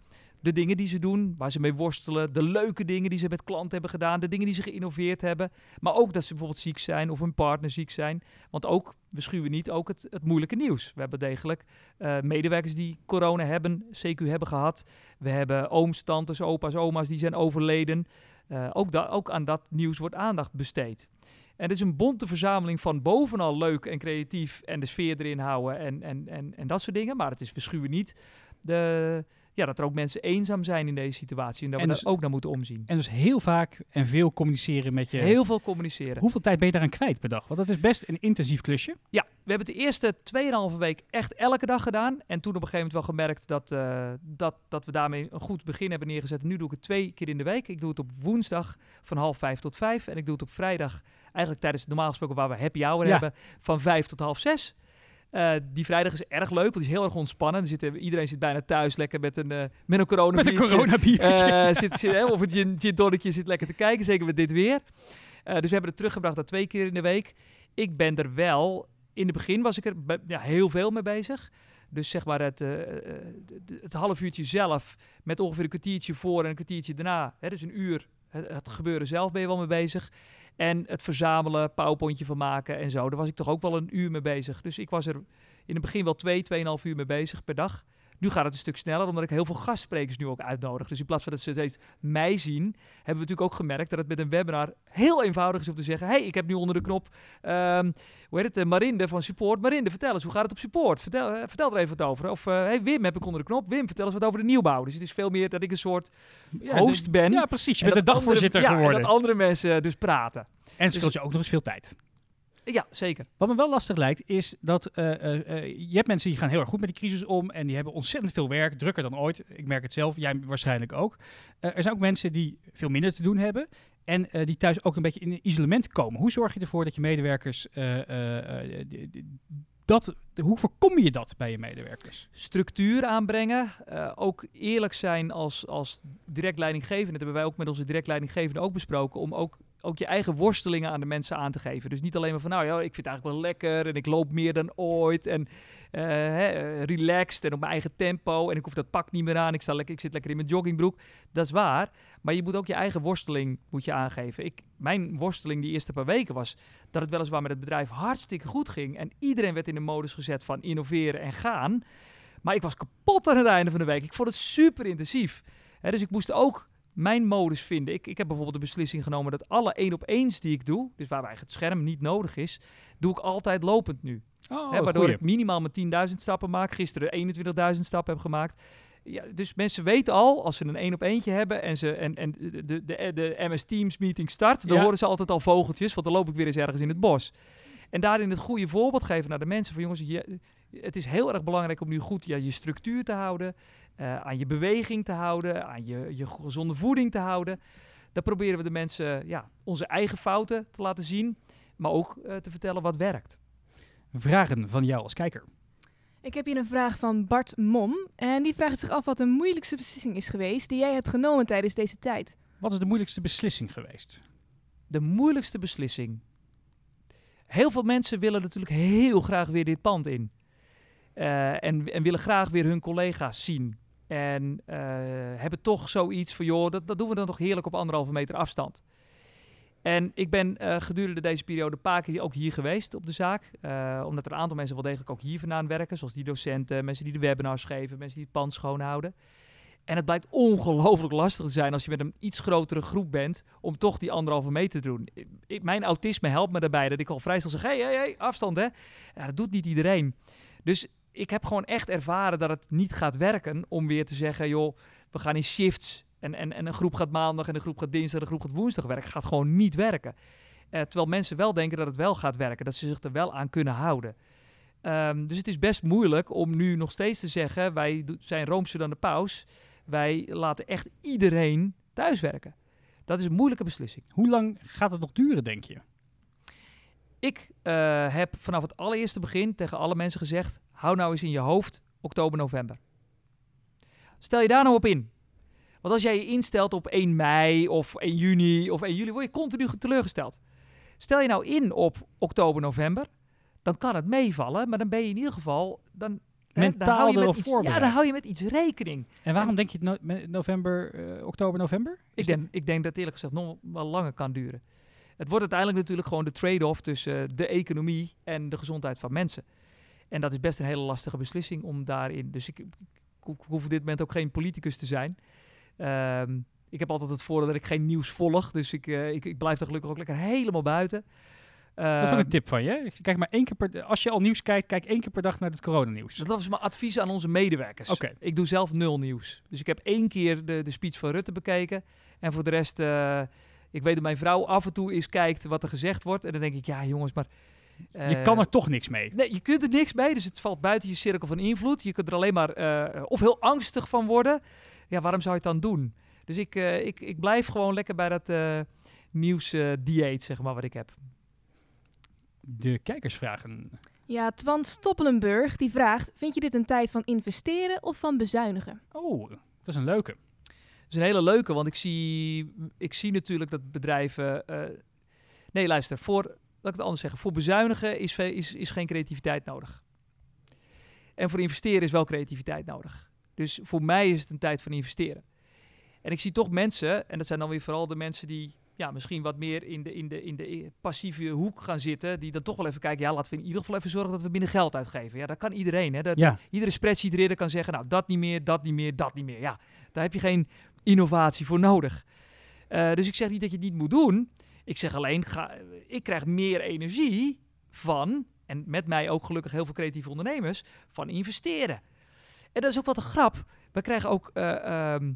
[0.47, 3.45] de dingen die ze doen, waar ze mee worstelen, de leuke dingen die ze met
[3.45, 6.79] klanten hebben gedaan, de dingen die ze geïnnoveerd hebben, maar ook dat ze bijvoorbeeld ziek
[6.79, 8.23] zijn of hun partner ziek zijn.
[8.51, 10.93] Want ook, we schuwen niet, ook het, het moeilijke nieuws.
[10.95, 11.65] We hebben degelijk
[11.99, 14.85] uh, medewerkers die corona hebben, CQ hebben gehad.
[15.19, 18.07] We hebben ooms, tantes, opa's, oma's die zijn overleden.
[18.49, 21.09] Uh, ook, da ook aan dat nieuws wordt aandacht besteed.
[21.57, 25.39] En het is een bonte verzameling van bovenal leuk en creatief en de sfeer erin
[25.39, 27.17] houden en, en, en, en dat soort dingen.
[27.17, 28.15] Maar het is verschuwen niet
[28.61, 29.25] de,
[29.57, 31.65] ja, dat er ook mensen eenzaam zijn in deze situatie.
[31.65, 32.83] En dat en we dus, daar ook naar moeten omzien.
[32.87, 35.19] En dus heel vaak en veel communiceren met je.
[35.19, 36.19] Heel veel communiceren.
[36.19, 37.49] Hoeveel tijd ben je daaraan kwijt per dag?
[37.49, 38.97] Want dat is best een intensief klusje.
[39.11, 40.15] Ja, we hebben het de eerste
[40.73, 42.19] 2,5 week echt elke dag gedaan.
[42.27, 45.41] En toen op een gegeven moment wel gemerkt dat, uh, dat, dat we daarmee een
[45.41, 46.43] goed begin hebben neergezet.
[46.43, 47.69] Nu doe ik het twee keer in de week.
[47.69, 50.07] Ik doe het op woensdag van half vijf tot vijf.
[50.07, 53.11] En ik doe het op vrijdag, eigenlijk tijdens normaal gesproken waar we happy hour ja.
[53.11, 54.75] hebben, van vijf tot half zes.
[55.31, 57.61] Eh, die vrijdag is erg leuk, want die is heel erg ontspannen.
[57.61, 60.57] Er zitten, iedereen zit bijna thuis lekker met een, uh, met een corona Met een
[60.57, 61.67] coronabiertje.
[61.69, 64.81] Uh, zit, zit, of een gin, gin zit lekker te kijken, zeker met dit weer.
[65.45, 67.35] dus we hebben het teruggebracht naar twee keer in de week.
[67.75, 69.95] Ik ben er wel, in het begin was ik er
[70.27, 71.51] ja, heel veel mee bezig.
[71.89, 72.59] Dus zeg maar het,
[73.83, 77.35] het half uurtje zelf met ongeveer een kwartiertje voor en een kwartiertje daarna.
[77.39, 80.13] Hè, dus een uur het, het gebeuren zelf ben je wel mee bezig.
[80.57, 83.09] En het verzamelen, powerpointje van maken en zo.
[83.09, 84.61] Daar was ik toch ook wel een uur mee bezig.
[84.61, 85.15] Dus ik was er
[85.67, 87.85] in het begin wel twee, tweeënhalf uur mee bezig per dag.
[88.19, 90.89] Nu gaat het een stuk sneller, omdat ik heel veel gastsprekers nu ook uitnodig.
[90.89, 93.99] Dus in plaats van dat ze steeds mij zien, hebben we natuurlijk ook gemerkt dat
[93.99, 96.75] het met een webinar heel eenvoudig is om te zeggen: hey, ik heb nu onder
[96.75, 97.09] de knop,
[97.43, 97.95] um,
[98.29, 99.61] hoe heet het, uh, Marinde van Support.
[99.61, 101.01] Marinde, vertel eens, hoe gaat het op Support?
[101.01, 102.31] Vertel, uh, vertel er even wat over.
[102.31, 103.69] Of uh, hey, Wim heb ik onder de knop.
[103.69, 104.85] Wim, vertel eens wat over de nieuwbouw.
[104.85, 106.11] Dus het is veel meer dat ik een soort
[106.61, 107.33] ja, host ben.
[107.33, 107.79] Ja, precies.
[107.79, 109.01] Je bent de dagvoorzitter andere, geworden.
[109.01, 110.47] Ja, en dat andere mensen dus praten.
[110.77, 111.97] En het scheelt dus, je ook nog eens veel tijd.
[112.73, 113.27] Ja, zeker.
[113.37, 115.45] Wat me wel lastig lijkt, is dat uh, uh,
[115.91, 117.93] je hebt mensen die gaan heel erg goed met die crisis om en die hebben
[117.93, 119.45] ontzettend veel werk, drukker dan ooit.
[119.49, 121.17] Ik merk het zelf, jij waarschijnlijk ook.
[121.61, 123.69] Uh, er zijn ook mensen die veel minder te doen hebben
[124.05, 126.21] en die thuis ook een beetje in isolement komen.
[126.21, 127.67] Hoe zorg je ervoor dat je medewerkers
[129.87, 132.29] dat, hoe voorkom je dat bij je medewerkers?
[132.33, 133.73] Structuur aanbrengen.
[133.93, 137.13] Uh, ook eerlijk zijn als, als direct leidinggevende.
[137.13, 139.21] Dat hebben wij ook met onze direct leidinggevende ook besproken.
[139.21, 141.91] Om ook, ook je eigen worstelingen aan de mensen aan te geven.
[141.91, 143.87] Dus niet alleen maar van nou ja, ik vind het eigenlijk wel lekker.
[143.87, 145.27] En ik loop meer dan ooit.
[145.27, 148.51] En uh, hè, relaxed en op mijn eigen tempo.
[148.51, 149.55] En ik hoef dat pak niet meer aan.
[149.55, 150.99] Ik, sta lekker, ik zit lekker in mijn joggingbroek.
[151.33, 151.91] Dat is waar.
[152.21, 154.45] Maar je moet ook je eigen worsteling moet je aangeven.
[154.45, 156.57] Ik, mijn worsteling die eerste paar weken was
[156.91, 158.99] dat het weliswaar met het bedrijf hartstikke goed ging.
[158.99, 161.83] En iedereen werd in de modus gezet van innoveren en gaan.
[162.43, 164.05] Maar ik was kapot aan het einde van de week.
[164.05, 165.43] Ik vond het super intensief.
[165.81, 167.95] Dus ik moest ook mijn modus vinden.
[167.95, 170.91] Ik, ik heb bijvoorbeeld de beslissing genomen dat alle één op eens die ik doe,
[170.97, 172.61] dus waarbij het scherm niet nodig is,
[172.99, 174.23] doe ik altijd lopend nu.
[174.51, 175.13] Oh, waardoor goeie.
[175.15, 176.73] ik minimaal mijn 10.000 stappen maak.
[176.75, 177.35] Gisteren
[177.75, 178.63] 21.000 stappen heb gemaakt.
[179.03, 182.15] Ja, dus mensen weten al, als ze een één op eentje hebben en, ze, en,
[182.15, 184.83] en de, de, de, de MS Teams meeting start, dan Ja.
[184.83, 187.33] horen ze altijd al vogeltjes, want dan loop ik weer eens ergens in het bos.
[187.91, 190.39] En daarin het goede voorbeeld geven naar de mensen van jongens, je,
[190.81, 193.55] het is heel erg belangrijk om nu goed ja, je structuur te houden,
[193.97, 197.61] eh, aan je beweging te houden, aan je, je gezonde voeding te houden.
[198.13, 201.37] Daar proberen we de mensen ja, onze eigen fouten te laten zien,
[201.77, 203.39] maar ook eh, te vertellen wat werkt.
[204.13, 205.45] Vragen van jou als kijker.
[206.21, 208.09] Ik heb hier een vraag van Bart Mom.
[208.15, 211.47] En die vraagt zich af wat de moeilijkste beslissing is geweest die jij hebt genomen
[211.47, 212.37] tijdens deze tijd.
[212.59, 214.19] Wat is de moeilijkste beslissing geweest?
[214.87, 216.21] De moeilijkste beslissing.
[217.47, 220.31] Heel veel mensen willen natuurlijk heel graag weer dit pand in.
[221.13, 223.79] Eh, en, en willen graag weer hun collega's zien.
[224.07, 224.77] En eh,
[225.37, 228.35] hebben toch zoiets van, joh, dat, dat doen we dan toch heerlijk op anderhalve meter
[228.35, 228.83] afstand.
[229.83, 233.13] En ik ben eh, gedurende deze periode een paar keer ook hier geweest op de
[233.13, 233.51] zaak.
[233.61, 235.99] eh, omdat er een aantal mensen wel degelijk ook hier vandaan werken.
[235.99, 239.15] Zoals die docenten, mensen die de webinars geven, mensen die het pand schoonhouden.
[239.85, 243.43] En het blijkt ongelooflijk lastig te zijn als je met een iets grotere groep bent,
[243.61, 245.09] om toch die anderhalve meter te doen.
[245.63, 248.57] Mijn autisme helpt me daarbij dat ik al vrij snel zeg, hey, hey, hey, afstand
[248.57, 248.67] hè.
[249.15, 250.15] Ja, dat doet niet iedereen.
[250.65, 250.87] Dus
[251.17, 254.77] ik heb gewoon echt ervaren dat het niet gaat werken om weer te zeggen, joh,
[255.11, 256.05] we gaan in shifts.
[256.19, 258.41] En, en, en een groep gaat maandag en een groep gaat dinsdag en een groep
[258.41, 259.11] gaat woensdag werken.
[259.11, 260.15] gaat gewoon niet werken.
[260.69, 263.35] Eh, terwijl mensen wel denken dat het wel gaat werken, dat ze zich er wel
[263.35, 264.17] aan kunnen houden.
[264.81, 268.79] Ehm, dus het is best moeilijk om nu nog steeds te zeggen, wij zijn roomser
[268.79, 269.47] dan de paus.
[269.85, 272.55] Wij laten echt iedereen thuiswerken.
[273.05, 274.05] Dat is een moeilijke beslissing.
[274.11, 275.81] Hoe lang gaat het nog duren, denk je?
[277.27, 281.31] Ik eh, heb vanaf het allereerste begin tegen alle mensen gezegd: hou nou eens in
[281.31, 282.79] je hoofd oktober, november.
[284.19, 285.11] Stel je daar nou op in.
[285.81, 289.25] Want als jij je instelt op 1 mei of 1 juni of 1 juli, word
[289.25, 290.39] je continu teleurgesteld.
[290.99, 293.07] Stel je nou in op oktober, november,
[293.63, 296.21] dan kan het meevallen, maar dan ben je in ieder geval dan,
[296.53, 299.07] Mentaal erop Ja, dan hou je met iets rekening.
[299.23, 301.99] En waarom denk je het no- november, eh, oktober, november?
[302.15, 304.63] Ik denk, ik denk dat eerlijk gezegd nog wel langer kan duren.
[305.17, 309.13] Het wordt uiteindelijk natuurlijk gewoon de trade-off tussen eh, de economie en de gezondheid van
[309.13, 309.45] mensen.
[310.09, 312.31] En dat is best een hele lastige beslissing om daarin.
[312.31, 312.75] Dus ik, ik,
[313.25, 315.17] ik hoef op dit moment ook geen politicus te zijn.
[315.77, 318.51] Ehm, ik heb altijd het voordeel dat ik geen nieuws volg.
[318.51, 321.05] Dus ik, eh, ik, ik blijf er gelukkig ook lekker helemaal buiten.
[321.75, 322.93] Dat is ook Ehm, een tip van je.
[323.03, 325.41] Kijk maar één keer per, als je al nieuws kijkt, kijk één keer per dag
[325.41, 326.17] naar het coronanieuws.
[326.17, 327.91] Dat was mijn advies aan onze medewerkers.
[327.91, 328.13] Oké.
[328.19, 329.43] Ik doe zelf nul nieuws.
[329.49, 331.85] Dus ik heb één keer de, de speech van Rutte bekeken.
[332.19, 333.21] En voor de rest, eh,
[333.77, 336.25] ik weet dat mijn vrouw af en toe eens kijkt wat er gezegd wordt.
[336.25, 337.27] En dan denk ik, ja jongens, maar...
[337.93, 339.15] je eh, kan er toch niks mee.
[339.15, 340.15] Nee, je kunt er niks mee.
[340.15, 341.83] Dus het valt buiten je cirkel van invloed.
[341.83, 344.43] Je kunt er alleen maar eh, of heel angstig van worden.
[344.89, 345.95] Ja, waarom zou je het dan doen?
[346.25, 348.61] Dus ik, eh, ik, ik blijf gewoon lekker bij dat eh
[349.11, 350.95] nieuws eh, dieet, zeg maar, wat ik heb.
[352.41, 353.71] De kijkersvragen.
[354.05, 358.81] Ja, Twan Stoppelenburg die vraagt: Vind je dit een tijd van investeren of van bezuinigen?
[358.93, 360.17] Oh, dat is een leuke.
[360.87, 364.47] Dat is een hele leuke, want ik zie, ik zie natuurlijk dat bedrijven...
[364.47, 364.65] eh,
[365.53, 366.37] nee, luister, voor, laat
[366.73, 367.19] ik het anders zeggen.
[367.19, 369.85] Voor bezuinigen is, is, is geen creativiteit nodig.
[371.15, 373.11] En voor investeren is wel creativiteit nodig.
[373.35, 375.23] Dus voor mij is het een tijd van investeren.
[376.03, 378.91] En ik zie toch mensen, en dat zijn dan weer vooral de mensen die ja,
[378.91, 382.43] misschien wat meer in de, in, de, in de passieve hoek gaan zitten, die dan
[382.43, 384.49] toch wel even kijken, ja, laten we in ieder geval even zorgen dat we minder
[384.49, 385.19] geld uitgeven.
[385.19, 385.95] Ja, dat kan iedereen.
[385.95, 386.03] Hè?
[386.03, 389.15] Dat, Ja, Iedere spreadsheet reader kan zeggen, nou, dat niet meer, dat niet meer, dat
[389.15, 389.41] niet meer.
[389.41, 389.59] Ja,
[389.93, 390.49] daar heb je geen
[390.87, 392.05] innovatie voor nodig.
[392.69, 394.31] Eh, dus ik zeg niet dat je het niet moet doen.
[394.65, 395.55] Ik zeg alleen, ga,
[395.87, 397.39] ik krijg meer energie
[397.71, 401.83] van, en met mij ook gelukkig heel veel creatieve ondernemers, van investeren.
[402.53, 403.45] En dat is ook wat een grap.
[403.73, 405.13] We krijgen ook, eh, ehm,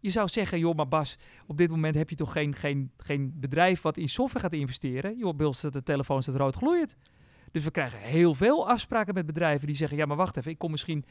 [0.00, 3.32] je zou zeggen, joh, maar Bas, op dit moment heb je toch geen, geen, geen
[3.40, 5.16] bedrijf wat in software gaat investeren?
[5.16, 6.96] Joh, bij ons de telefoon staat rood gloeiend.
[7.52, 10.58] Dus we krijgen heel veel afspraken met bedrijven die zeggen, ja, maar wacht even, ik
[10.58, 11.04] kom misschien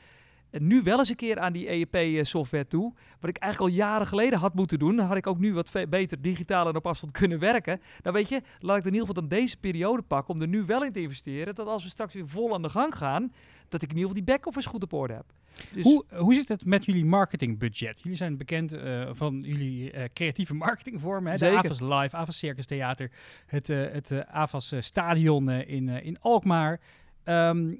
[0.51, 2.93] eh, nu wel eens een keer aan die EEP-software toe.
[3.19, 4.95] Wat ik eigenlijk al jaren geleden had moeten doen.
[4.95, 7.81] Dan had ik ook nu wat beter digitaal en op afstand kunnen werken.
[8.03, 10.65] Nou weet je, laat ik in ieder geval dan deze periode pakken om er nu
[10.65, 11.55] wel in te investeren.
[11.55, 13.31] Dat als we straks weer vol aan de gang gaan,
[13.69, 15.25] dat ik in ieder geval die back-office goed op orde heb.
[15.73, 17.99] Dus Hoe, hoe zit het met jullie marketingbudget?
[18.01, 21.31] Jullie zijn bekend eh, van jullie eh, creatieve marketingvormen.
[21.31, 21.37] Hè?
[21.37, 21.57] De.
[21.57, 23.11] AVAS Live, AVAS Circus Theater,
[23.45, 26.79] het, eh, het eh, AVAS eh, Stadion eh, in, eh, in Alkmaar.
[27.23, 27.73] Ehm,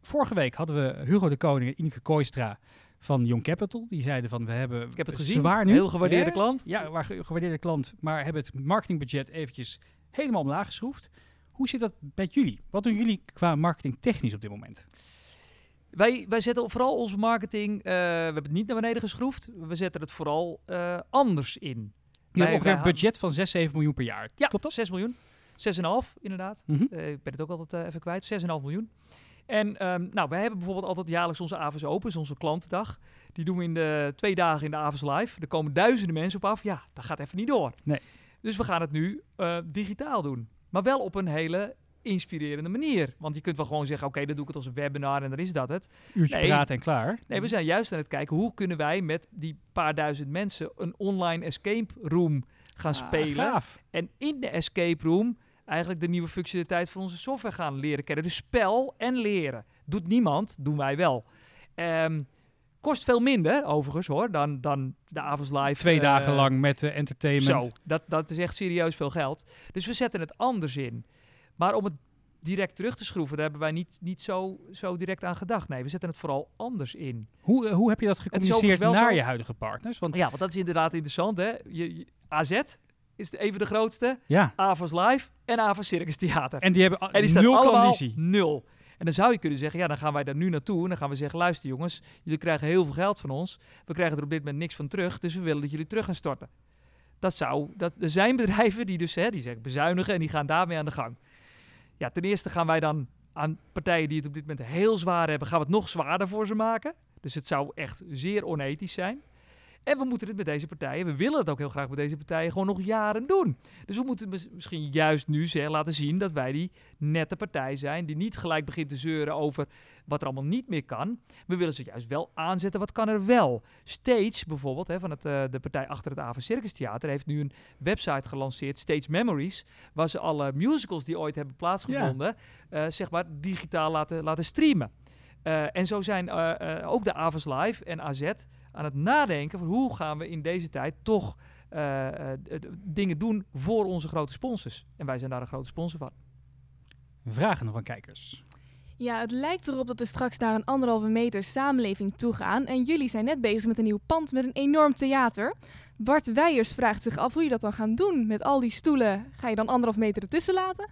[0.00, 2.58] vorige week hadden we Hugo de Koning en Ineke Kooistra
[2.98, 3.86] van Young Capital.
[3.88, 5.38] Die zeiden van we hebben ik heb het gezien.
[5.40, 5.72] zwaar nu.
[5.72, 6.30] Heel gewaardeerde hè?
[6.30, 6.62] klant.
[6.64, 7.94] Ja, waar ge- gewaardeerde klant.
[8.00, 11.10] Maar hebben het marketingbudget eventjes helemaal omlaag geschroefd.
[11.50, 12.60] Hoe zit dat met jullie?
[12.70, 14.86] Wat doen jullie qua marketing technisch op dit moment?
[15.90, 19.48] Wij, wij zetten vooral onze marketing, eh, we hebben het niet naar beneden geschroefd.
[19.56, 21.92] We zetten het vooral eh, anders in.
[22.32, 24.28] Je hebt ongeveer een budget van 6, 7 miljoen per jaar.
[24.34, 24.72] Ja, Klopt dat?
[24.72, 25.16] 6 miljoen.
[25.56, 26.62] 6,5 inderdaad.
[26.66, 28.24] Eh, ik ben het ook altijd even kwijt.
[28.24, 28.90] 6,5 miljoen.
[29.50, 32.98] En ehm, nou, wij hebben bijvoorbeeld altijd jaarlijks onze Avers Open, onze klantendag.
[33.32, 35.40] Die doen we in de twee dagen in de Avers Live.
[35.40, 36.62] Er komen duizenden mensen op af.
[36.62, 37.72] Ja, dat gaat even niet door.
[37.84, 37.98] Nee.
[38.40, 40.48] Dus we gaan het nu eh, digitaal doen.
[40.68, 43.14] Maar wel op een hele inspirerende manier.
[43.18, 45.30] Want je kunt wel gewoon zeggen, oké, dan doe ik het als een webinar en
[45.30, 45.88] dan is dat het.
[46.14, 46.46] Uurtje Nee.
[46.46, 47.18] praten en klaar.
[47.26, 50.70] Nee, we zijn juist aan het kijken hoe kunnen wij met die paar duizend mensen
[50.76, 52.44] een online escape room
[52.76, 53.34] gaan Ah, spelen.
[53.34, 53.82] gaaf.
[53.90, 55.36] En in de escape room
[55.70, 58.24] eigenlijk de nieuwe functionaliteit van onze software gaan leren kennen.
[58.24, 59.64] Dus spel en leren.
[59.84, 61.24] Doet niemand, doen wij wel.
[61.74, 62.22] Ehm,
[62.80, 65.80] kost veel minder, overigens hoor, dan, dan de avonds live.
[65.80, 67.64] Twee eh, dagen lang met eh, entertainment.
[67.64, 69.44] Zo, dat, dat is echt serieus veel geld.
[69.72, 71.04] Dus we zetten het anders in.
[71.56, 71.94] Maar om het
[72.42, 75.68] direct terug te schroeven, daar hebben wij niet, niet zo, zo direct aan gedacht.
[75.68, 77.28] Nee, we zetten het vooral anders in.
[77.40, 79.98] Hoe, eh, hoe heb je dat gecommuniceerd naar zo- je huidige partners?
[79.98, 81.36] Want Ja, want dat is inderdaad interessant.
[81.36, 81.48] Hè?
[81.68, 82.60] Je, je- AZ
[83.20, 84.18] is de, een van de grootste.
[84.26, 86.60] ja, Avas Live en Avas Circus Theater.
[86.60, 88.12] en die hebben En die nul klandizie.
[88.16, 88.64] nul.
[88.98, 90.82] En dan zou je kunnen zeggen, ja, dan gaan wij daar nu naartoe.
[90.82, 93.58] En dan gaan we zeggen, luister jongens, jullie krijgen heel veel geld van ons.
[93.86, 95.18] We krijgen er op dit moment niks van terug.
[95.18, 96.48] Dus we willen dat jullie terug gaan storten.
[97.18, 100.46] Dat zou, dat, er zijn bedrijven die dus, hè, die zeggen bezuinigen en die gaan
[100.46, 101.16] daarmee aan de gang.
[101.96, 105.28] Ja, ten eerste gaan wij dan aan partijen die het op dit moment heel zwaar
[105.28, 106.94] hebben, gaan we het nog zwaarder voor ze maken.
[107.20, 109.20] Dus het zou echt zeer onethisch zijn.
[109.82, 112.16] En we moeten het met deze partijen, we willen het ook heel graag met deze
[112.16, 113.56] partijen, gewoon nog jaren doen.
[113.86, 117.76] Dus we moeten mis- misschien juist nu zeg, laten zien dat wij die nette partij
[117.76, 119.66] zijn, die niet gelijk begint te zeuren over
[120.04, 121.18] wat er allemaal niet meer kan.
[121.46, 123.62] We willen ze juist wel aanzetten, wat kan er wel.
[123.84, 127.40] Stage bijvoorbeeld, hè, van het, eh, de partij achter het Ava Circus Theater, heeft nu
[127.40, 132.36] een website gelanceerd, Stage Memories, waar ze alle musicals die ooit hebben plaatsgevonden,
[132.70, 134.90] eh, zeg maar digitaal laten, laten streamen.
[135.42, 136.30] Eh, en zo zijn
[136.84, 138.32] ook de Avas Live en AZ
[138.72, 141.36] aan het nadenken van hoe gaan we in deze tijd toch
[141.68, 142.38] eh, eh,
[142.84, 144.86] dingen doen voor onze grote sponsors.
[144.96, 146.10] En wij zijn daar een grote sponsor van.
[147.26, 148.44] Vragen van kijkers.
[148.96, 152.66] Ja, het lijkt erop dat we straks naar een anderhalve meter samenleving toe gaan.
[152.66, 155.54] En jullie zijn net bezig met een nieuw pand met een enorm theater.
[155.96, 158.26] Bart Weijers vraagt zich af hoe je dat dan gaat doen.
[158.26, 160.88] Met al die stoelen ga je dan anderhalf meter ertussen laten?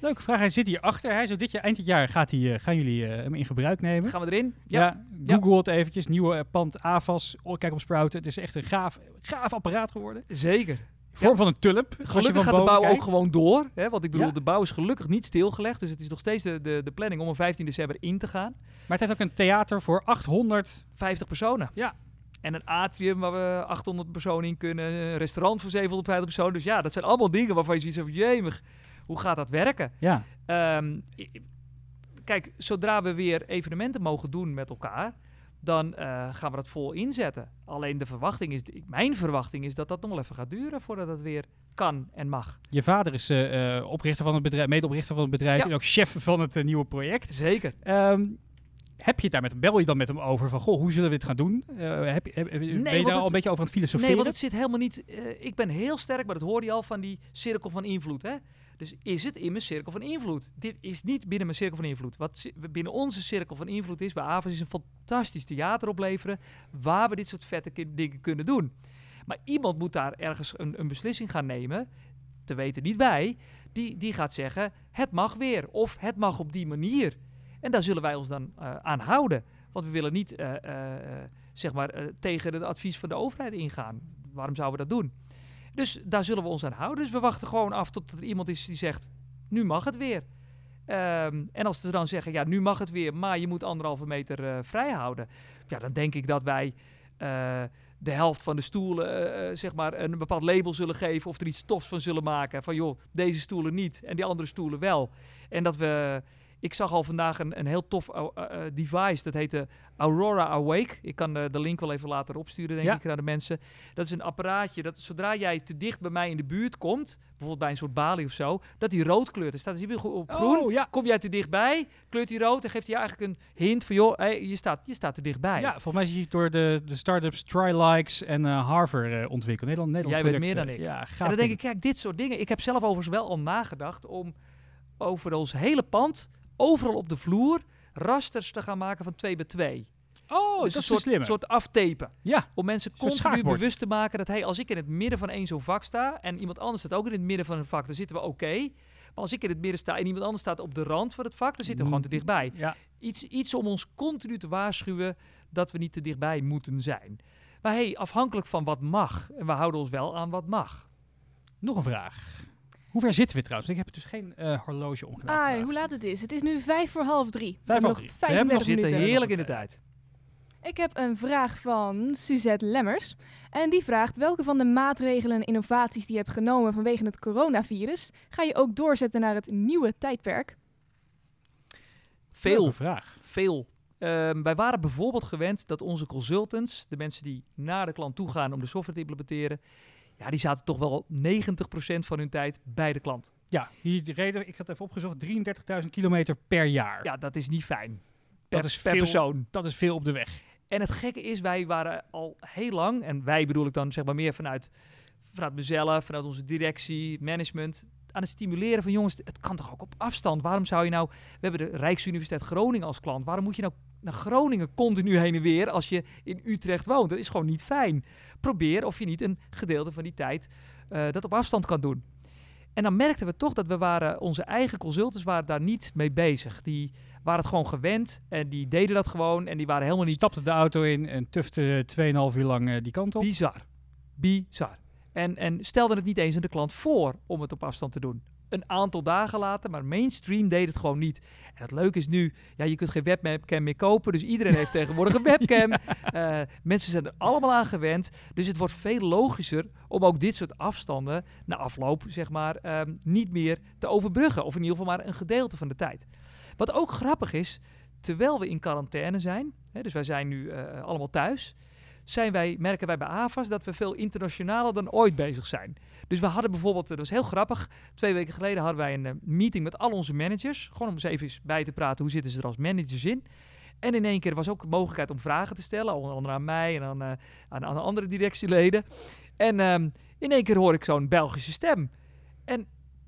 [0.00, 0.38] Leuke vraag.
[0.38, 1.12] Hij zit hier achter.
[1.12, 3.44] Hij zo dit jaar, eind dit jaar gaat hij, eh, gaan jullie eh, hem in
[3.44, 4.10] gebruik nemen.
[4.10, 4.54] Gaan we erin?
[4.66, 6.06] Ja, Google het eventjes.
[6.06, 7.36] Nieuwe eh, pand AVAS.
[7.42, 8.12] Oh, Kijk op Sprout.
[8.12, 10.24] Het is echt een gaaf, gaaf apparaat geworden.
[10.28, 10.78] zeker.
[11.12, 11.96] Vorm van een tulp.
[12.02, 12.96] Gelukkig gaat de bouw kijkt.
[12.96, 13.70] ook gewoon door.
[13.74, 13.88] Hè?
[13.88, 14.32] Want ik bedoel, Ja.
[14.32, 15.80] de bouw is gelukkig niet stilgelegd.
[15.80, 18.26] Dus het is nog steeds de, de, de planning om op 15 december in te
[18.26, 18.54] gaan.
[18.86, 20.84] Maar het heeft ook een theater voor 800.
[20.94, 21.70] 50 personen.
[21.74, 21.94] Ja.
[22.40, 24.84] En een atrium waar we 800 personen in kunnen.
[24.84, 26.52] Een restaurant voor 750 personen.
[26.52, 28.12] Dus ja, dat zijn allemaal dingen waarvan je ziet van...
[28.12, 28.62] Jemig,
[29.10, 29.92] hoe gaat dat werken?
[29.98, 31.00] Ja, Ehm,
[32.24, 35.14] kijk, zodra we weer evenementen mogen doen met elkaar...
[35.60, 37.48] dan eh, gaan we dat vol inzetten.
[37.64, 41.08] Alleen de verwachting is, mijn verwachting is dat dat nog wel even gaat duren voordat
[41.08, 41.44] het weer
[41.74, 42.60] kan en mag.
[42.68, 45.64] Je vader is eh, eh, oprichter van het bedrijf, medeoprichter van het bedrijf Ja.
[45.68, 47.34] en ook chef van het nieuwe project.
[47.34, 47.74] Zeker.
[47.82, 48.26] Ehm,
[48.96, 50.92] heb je het daar met hem, bel je dan met hem over van, goh, hoe
[50.92, 51.64] zullen we dit gaan doen?
[51.76, 52.64] Heb, je- heb, ben
[52.96, 54.06] je daar al een beetje over aan het filosoferen?
[54.06, 55.04] Nee, want het zit helemaal niet.
[55.38, 58.22] ik ben heel sterk, maar dat hoorde je al van die cirkel van invloed.
[58.22, 58.34] Hè?
[58.80, 60.50] Dus is het in mijn cirkel van invloed?
[60.54, 62.16] Dit is niet binnen mijn cirkel van invloed.
[62.16, 66.40] Wat binnen onze cirkel van invloed is bij AVAS is een fantastisch theater opleveren
[66.70, 68.72] waar we dit soort vette dingen kunnen doen.
[69.26, 71.88] Maar iemand moet daar ergens een, een beslissing gaan nemen,
[72.44, 73.36] te weten niet wij,
[73.72, 77.16] die, die gaat zeggen het mag weer of het mag op die manier.
[77.60, 79.44] En daar zullen wij ons dan eh, aan houden.
[79.72, 84.00] Want we willen niet eh, eh, zeg maar, tegen het advies van de overheid ingaan.
[84.32, 85.12] Waarom zouden we dat doen?
[85.74, 87.04] Dus daar zullen we ons aan houden.
[87.04, 89.08] Dus we wachten gewoon af tot er iemand is die zegt,
[89.48, 90.22] nu mag het weer.
[90.86, 94.06] Ehm, en als ze dan zeggen, ja, nu mag het weer, maar je moet anderhalve
[94.06, 95.28] meter eh, vrij houden.
[95.68, 96.74] Ja, dan denk ik dat wij
[97.16, 97.62] eh,
[97.98, 101.30] de helft van de stoelen, eh, zeg maar, een bepaald label zullen geven.
[101.30, 102.62] Of er iets tofs van zullen maken.
[102.62, 105.10] Van, joh, deze stoelen niet en die andere stoelen wel.
[105.48, 106.22] En dat we...
[106.60, 109.22] Ik zag al vandaag een, een heel tof eh, eh, device.
[109.22, 110.94] Dat heette Aurora Awake.
[111.02, 112.94] Ik kan eh, de link wel even later opsturen, denk Ja.
[112.94, 113.60] ik, naar de mensen.
[113.94, 117.18] Dat is een apparaatje dat zodra jij te dicht bij mij in de buurt komt,
[117.28, 119.52] bijvoorbeeld bij een soort balie of zo, dat die rood kleurt.
[119.52, 120.58] Er staat dus hier op groen.
[120.58, 120.88] Oh, ja.
[120.90, 124.16] Kom jij te dichtbij, kleurt hij rood en geeft hij eigenlijk een hint van, joh,
[124.16, 125.60] hey, je, staat, je staat te dichtbij.
[125.60, 129.68] Ja, volgens mij is hij door de, de startups Trilikes en eh, Harvard eh, ontwikkeld.
[129.68, 130.80] Nederland, Nederlands Jij weet product, meer dan ik.
[130.80, 132.40] Ja, gaaf en dan denk ik, kijk, dit soort dingen.
[132.40, 134.34] Ik heb zelf overigens wel al nagedacht om
[134.98, 137.60] over ons hele pand, overal op de vloer,
[137.92, 139.86] rasters te gaan maken van 2 bij 2.
[140.28, 142.10] Oh, dus dat een is soort, soort aftapen.
[142.22, 145.28] Ja, Om mensen continu bewust te maken dat hey, als ik in het midden van
[145.28, 147.86] één zo'n vak sta en iemand anders staat ook in het midden van een vak,
[147.86, 148.58] dan zitten we oké.
[149.14, 151.24] Maar als ik in het midden sta en iemand anders staat op de rand van
[151.24, 152.50] het vak, dan zitten we gewoon te dichtbij.
[152.54, 152.76] ja.
[152.98, 155.16] Iets, iets om ons continu te waarschuwen
[155.50, 157.18] dat we niet te dichtbij moeten zijn.
[157.62, 159.30] Maar hey, afhankelijk van wat mag.
[159.38, 160.88] En we houden ons wel aan wat mag.
[161.58, 162.44] Nog een vraag.
[162.90, 163.70] Hoe ver zitten we trouwens?
[163.70, 165.36] Ik heb dus geen eh, horloge omgedaan.
[165.36, 165.64] Ah, vandaag.
[165.64, 166.20] hoe laat het is?
[166.20, 167.52] Het is nu vijf voor half drie.
[167.52, 168.10] We Vijf hebben voor drie.
[168.20, 169.10] We hebben nog 35 We zitten minuten.
[169.10, 169.78] heerlijk in de tijd.
[170.62, 173.16] Ik heb een vraag van Suzette Lemmers.
[173.50, 177.18] En die vraagt welke van de maatregelen en innovaties die je hebt genomen vanwege het
[177.18, 180.56] coronavirus ga je ook doorzetten naar het nieuwe tijdperk?
[182.32, 183.18] Veel, vraag.
[183.20, 183.66] veel.
[183.98, 188.30] Ehm, wij waren bijvoorbeeld gewend dat onze consultants, de mensen die naar de klant toe
[188.30, 189.60] gaan om de software te implementeren,
[190.20, 191.16] ja, die zaten toch wel 90%
[191.98, 193.32] van hun tijd bij de klant.
[193.48, 195.16] Ja, hier de reden, ik had even opgezocht,
[195.82, 197.04] 33.000 kilometer per jaar.
[197.04, 198.00] Ja, dat is niet fijn.
[198.48, 199.00] Per, Dat is per veel.
[199.00, 199.46] persoon.
[199.50, 200.42] Dat is veel op de weg.
[200.68, 204.04] En het gekke is, wij waren al heel lang, en wij bedoel ik dan zeg
[204.04, 204.70] maar meer vanuit,
[205.34, 209.82] vanuit mezelf, vanuit onze directie, management, aan het stimuleren van jongens, het kan toch ook
[209.82, 210.42] op afstand?
[210.42, 213.74] Waarom zou je nou, we hebben de Rijksuniversiteit Groningen als klant, waarom moet je nou
[214.00, 217.10] naar Groningen continu heen en weer als je in Utrecht woont?
[217.10, 218.04] Dat is gewoon niet fijn.
[218.40, 220.48] Probeer of je niet een gedeelte van die tijd
[220.88, 222.02] eh, dat op afstand kan doen.
[222.72, 226.10] En dan merkten we toch dat we waren, onze eigen consultants waren daar niet mee
[226.10, 226.62] bezig.
[226.62, 230.14] Die waren het gewoon gewend en die deden dat gewoon en die waren helemaal niet
[230.14, 231.84] stapte de auto in en tufte
[232.32, 233.22] 2,5 uur lang eh, die kant op.
[233.22, 233.66] Bizar.
[234.14, 234.78] Bizar.
[235.12, 238.00] En, en stelde het niet eens aan de klant voor om het op afstand te
[238.00, 238.22] doen.
[238.50, 241.20] Een aantal dagen later, maar mainstream deed het gewoon niet.
[241.54, 244.72] En het leuke is nu, ja, je kunt geen webcam meer kopen, dus iedereen heeft
[244.72, 245.72] tegenwoordig een webcam.
[245.72, 250.34] Eh, mensen zijn er allemaal aan gewend, dus het wordt veel logischer om ook dit
[250.34, 254.44] soort afstanden na afloop, zeg maar, ehm, niet meer te overbruggen.
[254.44, 256.06] Of in ieder geval maar een gedeelte van de tijd.
[256.56, 257.60] Wat ook grappig is,
[258.00, 261.56] terwijl we in quarantaine zijn, hè, dus wij zijn nu eh, allemaal thuis,
[262.12, 265.76] zijn wij, merken wij bij AVAS dat we veel internationaler dan ooit bezig zijn.
[266.08, 269.12] Dus we hadden bijvoorbeeld, dat was heel grappig, twee weken geleden hadden wij een eh,
[269.20, 270.68] meeting met al onze managers.
[270.72, 273.24] Gewoon om eens even bij te praten, hoe zitten ze er als managers in?
[273.78, 276.44] En in één keer was ook de mogelijkheid om vragen te stellen, onder andere aan
[276.44, 277.12] mij en aan, eh,
[277.48, 278.84] aan, aan andere directieleden.
[279.36, 281.90] En ehm, in één keer hoor ik zo'n Belgische stem.
[282.44, 282.66] En,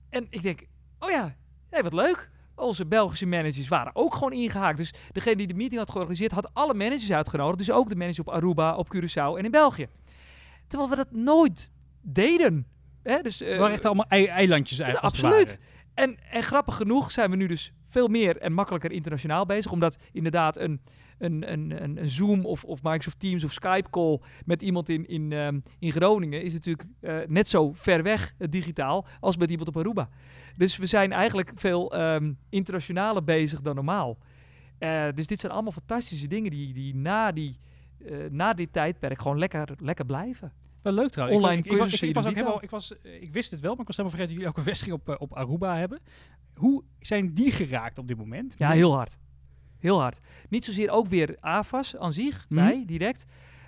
[0.09, 0.67] en ik denk,
[0.99, 1.37] oh ja,
[1.71, 2.32] hey, wat leuk.
[2.57, 4.77] Onze Belgische managers waren ook gewoon ingehaakt.
[4.77, 7.59] Dus degene die de meeting had georganiseerd, had alle managers uitgenodigd.
[7.59, 9.87] Dus ook de managers op Aruba, op Curaçao en in België.
[10.69, 11.71] Terwijl we dat nooit
[12.03, 12.67] deden.
[13.03, 13.23] Hè?
[13.23, 15.15] Dus, eh, Het waren echt allemaal ei- eilandjes eigenlijk.
[15.15, 15.59] absoluut.
[15.95, 19.73] En, en grappig genoeg zijn we nu dus veel meer en makkelijker internationaal bezig.
[19.73, 20.81] Omdat inderdaad een,
[21.23, 25.07] een, een, een, een Zoom of, of Microsoft Teams of Skype call met iemand in,
[25.07, 29.51] in, ehm, in Groningen is natuurlijk eh, net zo ver weg eh, digitaal als met
[29.51, 30.09] iemand op Aruba.
[30.57, 34.19] Dus we zijn eigenlijk veel ehm, internationaler bezig dan normaal.
[34.79, 37.57] Eh, dus dit zijn allemaal fantastische dingen die, die na, die,
[38.31, 40.53] na dit tijdperk gewoon lekker, lekker blijven.
[40.83, 41.39] Wel leuk trouwens.
[41.43, 43.81] Online ik, ik, was- ik, was ook helemaal, ik, was, ik wist het wel, maar
[43.81, 46.01] ik was helemaal vergeten dat jullie ook een vestiging op, op Aruba hebben.
[46.55, 48.55] Hoe zijn die geraakt op dit moment?
[48.59, 49.19] Ja, heel hard.
[49.83, 50.21] Heel hard.
[50.49, 52.61] Niet zozeer ook weer AFAS aan zich, Mhm.
[52.61, 53.25] wij, direct.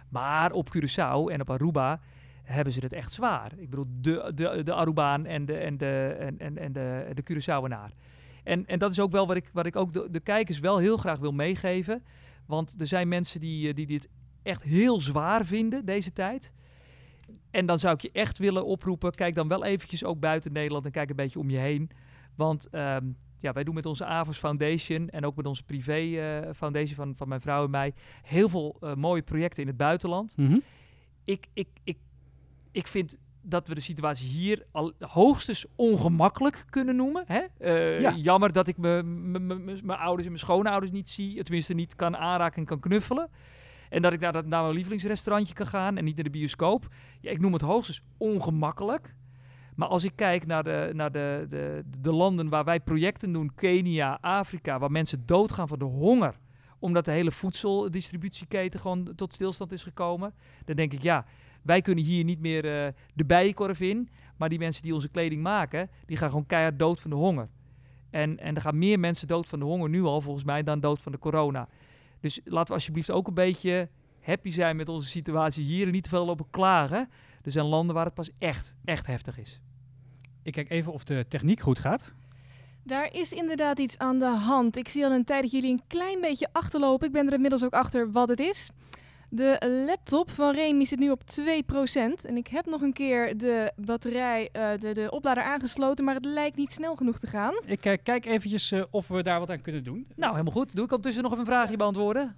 [0.09, 2.01] Maar op Curaçao en op Aruba
[2.43, 3.53] hebben ze het echt zwaar.
[3.57, 7.23] Ik bedoel, de, de, de Arubaan en de, en de, en, en, en de, de
[7.23, 7.93] Curaçaoenaar.
[8.45, 10.79] En, en dat is ook wel wat ik, wat ik ook de, de kijkers wel
[10.79, 12.05] heel graag wil meegeven.
[12.47, 14.09] Want er zijn mensen die, eh, die dit
[14.43, 16.53] echt heel zwaar vinden, deze tijd.
[17.51, 20.85] En dan zou ik je echt willen oproepen, kijk dan wel eventjes ook buiten Nederland
[20.85, 21.91] en kijk een beetje om je heen.
[22.35, 23.05] Want ehm,
[23.45, 27.13] ja, wij doen met onze Avos Foundation en ook met onze privé eh, foundation van,
[27.17, 30.37] van mijn vrouw en mij heel veel eh, mooie projecten in het buitenland.
[30.37, 30.59] Mhm.
[31.25, 31.99] Ik, ik, ik,
[32.73, 37.25] ik vind dat we de situatie hier al hoogstens ongemakkelijk kunnen noemen.
[37.27, 37.41] Hè?
[37.59, 38.15] Eh, Ja.
[38.17, 41.43] Jammer dat ik mijn ouders en mijn schoonouders niet zie.
[41.43, 43.31] Tenminste niet kan aanraken en kan knuffelen.
[43.89, 46.89] En dat ik naar, dat, naar mijn lievelingsrestaurantje kan gaan en niet naar de bioscoop.
[47.21, 49.15] Ja, ik noem het hoogstens ongemakkelijk.
[49.75, 53.55] Maar als ik kijk naar, de, naar de, de, de landen waar wij projecten doen,
[53.55, 56.39] Kenia, Afrika, waar mensen doodgaan van de honger,
[56.79, 61.25] omdat de hele voedseldistributieketen gewoon tot stilstand is gekomen, dan denk ik ja,
[61.63, 65.43] wij kunnen hier niet meer eh, de bijenkorf in, maar die mensen die onze kleding
[65.43, 67.49] maken, die gaan gewoon keihard dood van de honger.
[68.11, 70.81] En, en er gaan meer mensen dood van de honger nu al, volgens mij, dan
[70.81, 71.69] dood van de corona.
[72.21, 73.89] Dus laten we alsjeblieft ook een beetje
[74.21, 77.09] happy zijn met onze situatie hier en niet te veel lopen klagen.
[77.43, 79.61] Er zijn landen waar het pas echt, echt heftig is.
[80.45, 82.13] Ik kijk even of de techniek goed gaat.
[82.83, 84.77] Daar is inderdaad iets aan de hand.
[84.77, 87.07] Ik zie al een tijd dat jullie een klein beetje achterlopen.
[87.07, 88.71] Ik ben er inmiddels ook achter wat het is.
[89.29, 91.45] De laptop van Remy zit nu op 2%.
[92.23, 96.25] En ik heb nog een keer de batterij, eh, de, de oplader aangesloten, maar het
[96.25, 97.55] lijkt niet snel genoeg te gaan.
[97.67, 100.07] Ik eh, kijk eventjes eh, of we daar wat aan kunnen doen.
[100.17, 100.75] Nou, helemaal goed.
[100.75, 102.37] Doe ik ondertussen nog even een vraagje beantwoorden?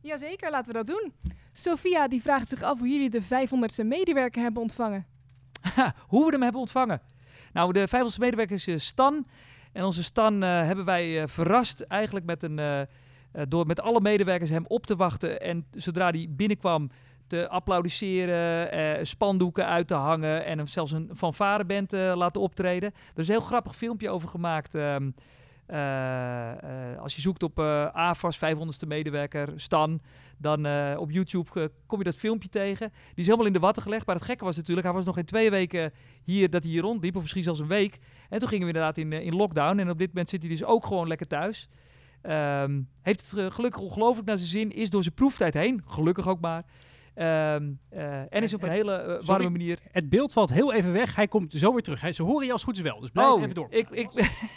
[0.00, 1.12] Jazeker, laten we dat doen.
[1.52, 5.06] Sophia die vraagt zich af hoe jullie de 500ste medewerker hebben ontvangen.
[5.60, 7.00] Ha, hoe we hem hebben ontvangen.
[7.58, 9.26] Nou, de 500 medewerker is eh, Stan.
[9.72, 12.86] En onze Stan eh, hebben wij eh, verrast eigenlijk met een,
[13.48, 15.40] door met alle medewerkers hem op te wachten.
[15.40, 16.90] En zodra hij binnenkwam
[17.26, 22.92] te applaudisseren, spandoeken uit te hangen en hem zelfs een fanfareband eh laten optreden.
[23.14, 24.74] Er is een heel grappig filmpje over gemaakt.
[24.74, 25.12] ehm, eh, eh,
[27.00, 30.00] als je zoekt op eh AFAS 500ste medewerker Stan,
[30.38, 32.88] dan eh, op YouTube eh, kom je dat filmpje tegen.
[32.90, 34.06] Die is helemaal in de watten gelegd.
[34.06, 35.92] Maar het gekke was natuurlijk, hij was nog geen twee weken
[36.24, 37.98] hier dat hij hier rondliep, of misschien zelfs een week.
[38.28, 39.78] En toen gingen we inderdaad in, eh, in lockdown.
[39.78, 41.68] En op dit moment zit hij dus ook gewoon lekker thuis.
[42.22, 46.28] Ehm, heeft het eh, gelukkig ongelooflijk naar zijn zin, is door zijn proeftijd heen, gelukkig
[46.28, 46.64] ook maar.
[47.18, 49.78] Ehm, eh, en is op een En- hele eh, warme sorry, manier.
[49.92, 51.14] Het beeld valt heel even weg.
[51.14, 52.00] Hij komt zo weer terug.
[52.00, 53.00] Hij, ze horen je als goed is wel.
[53.00, 53.66] Dus blijf Oh, even door.
[53.70, 54.08] ik, ik,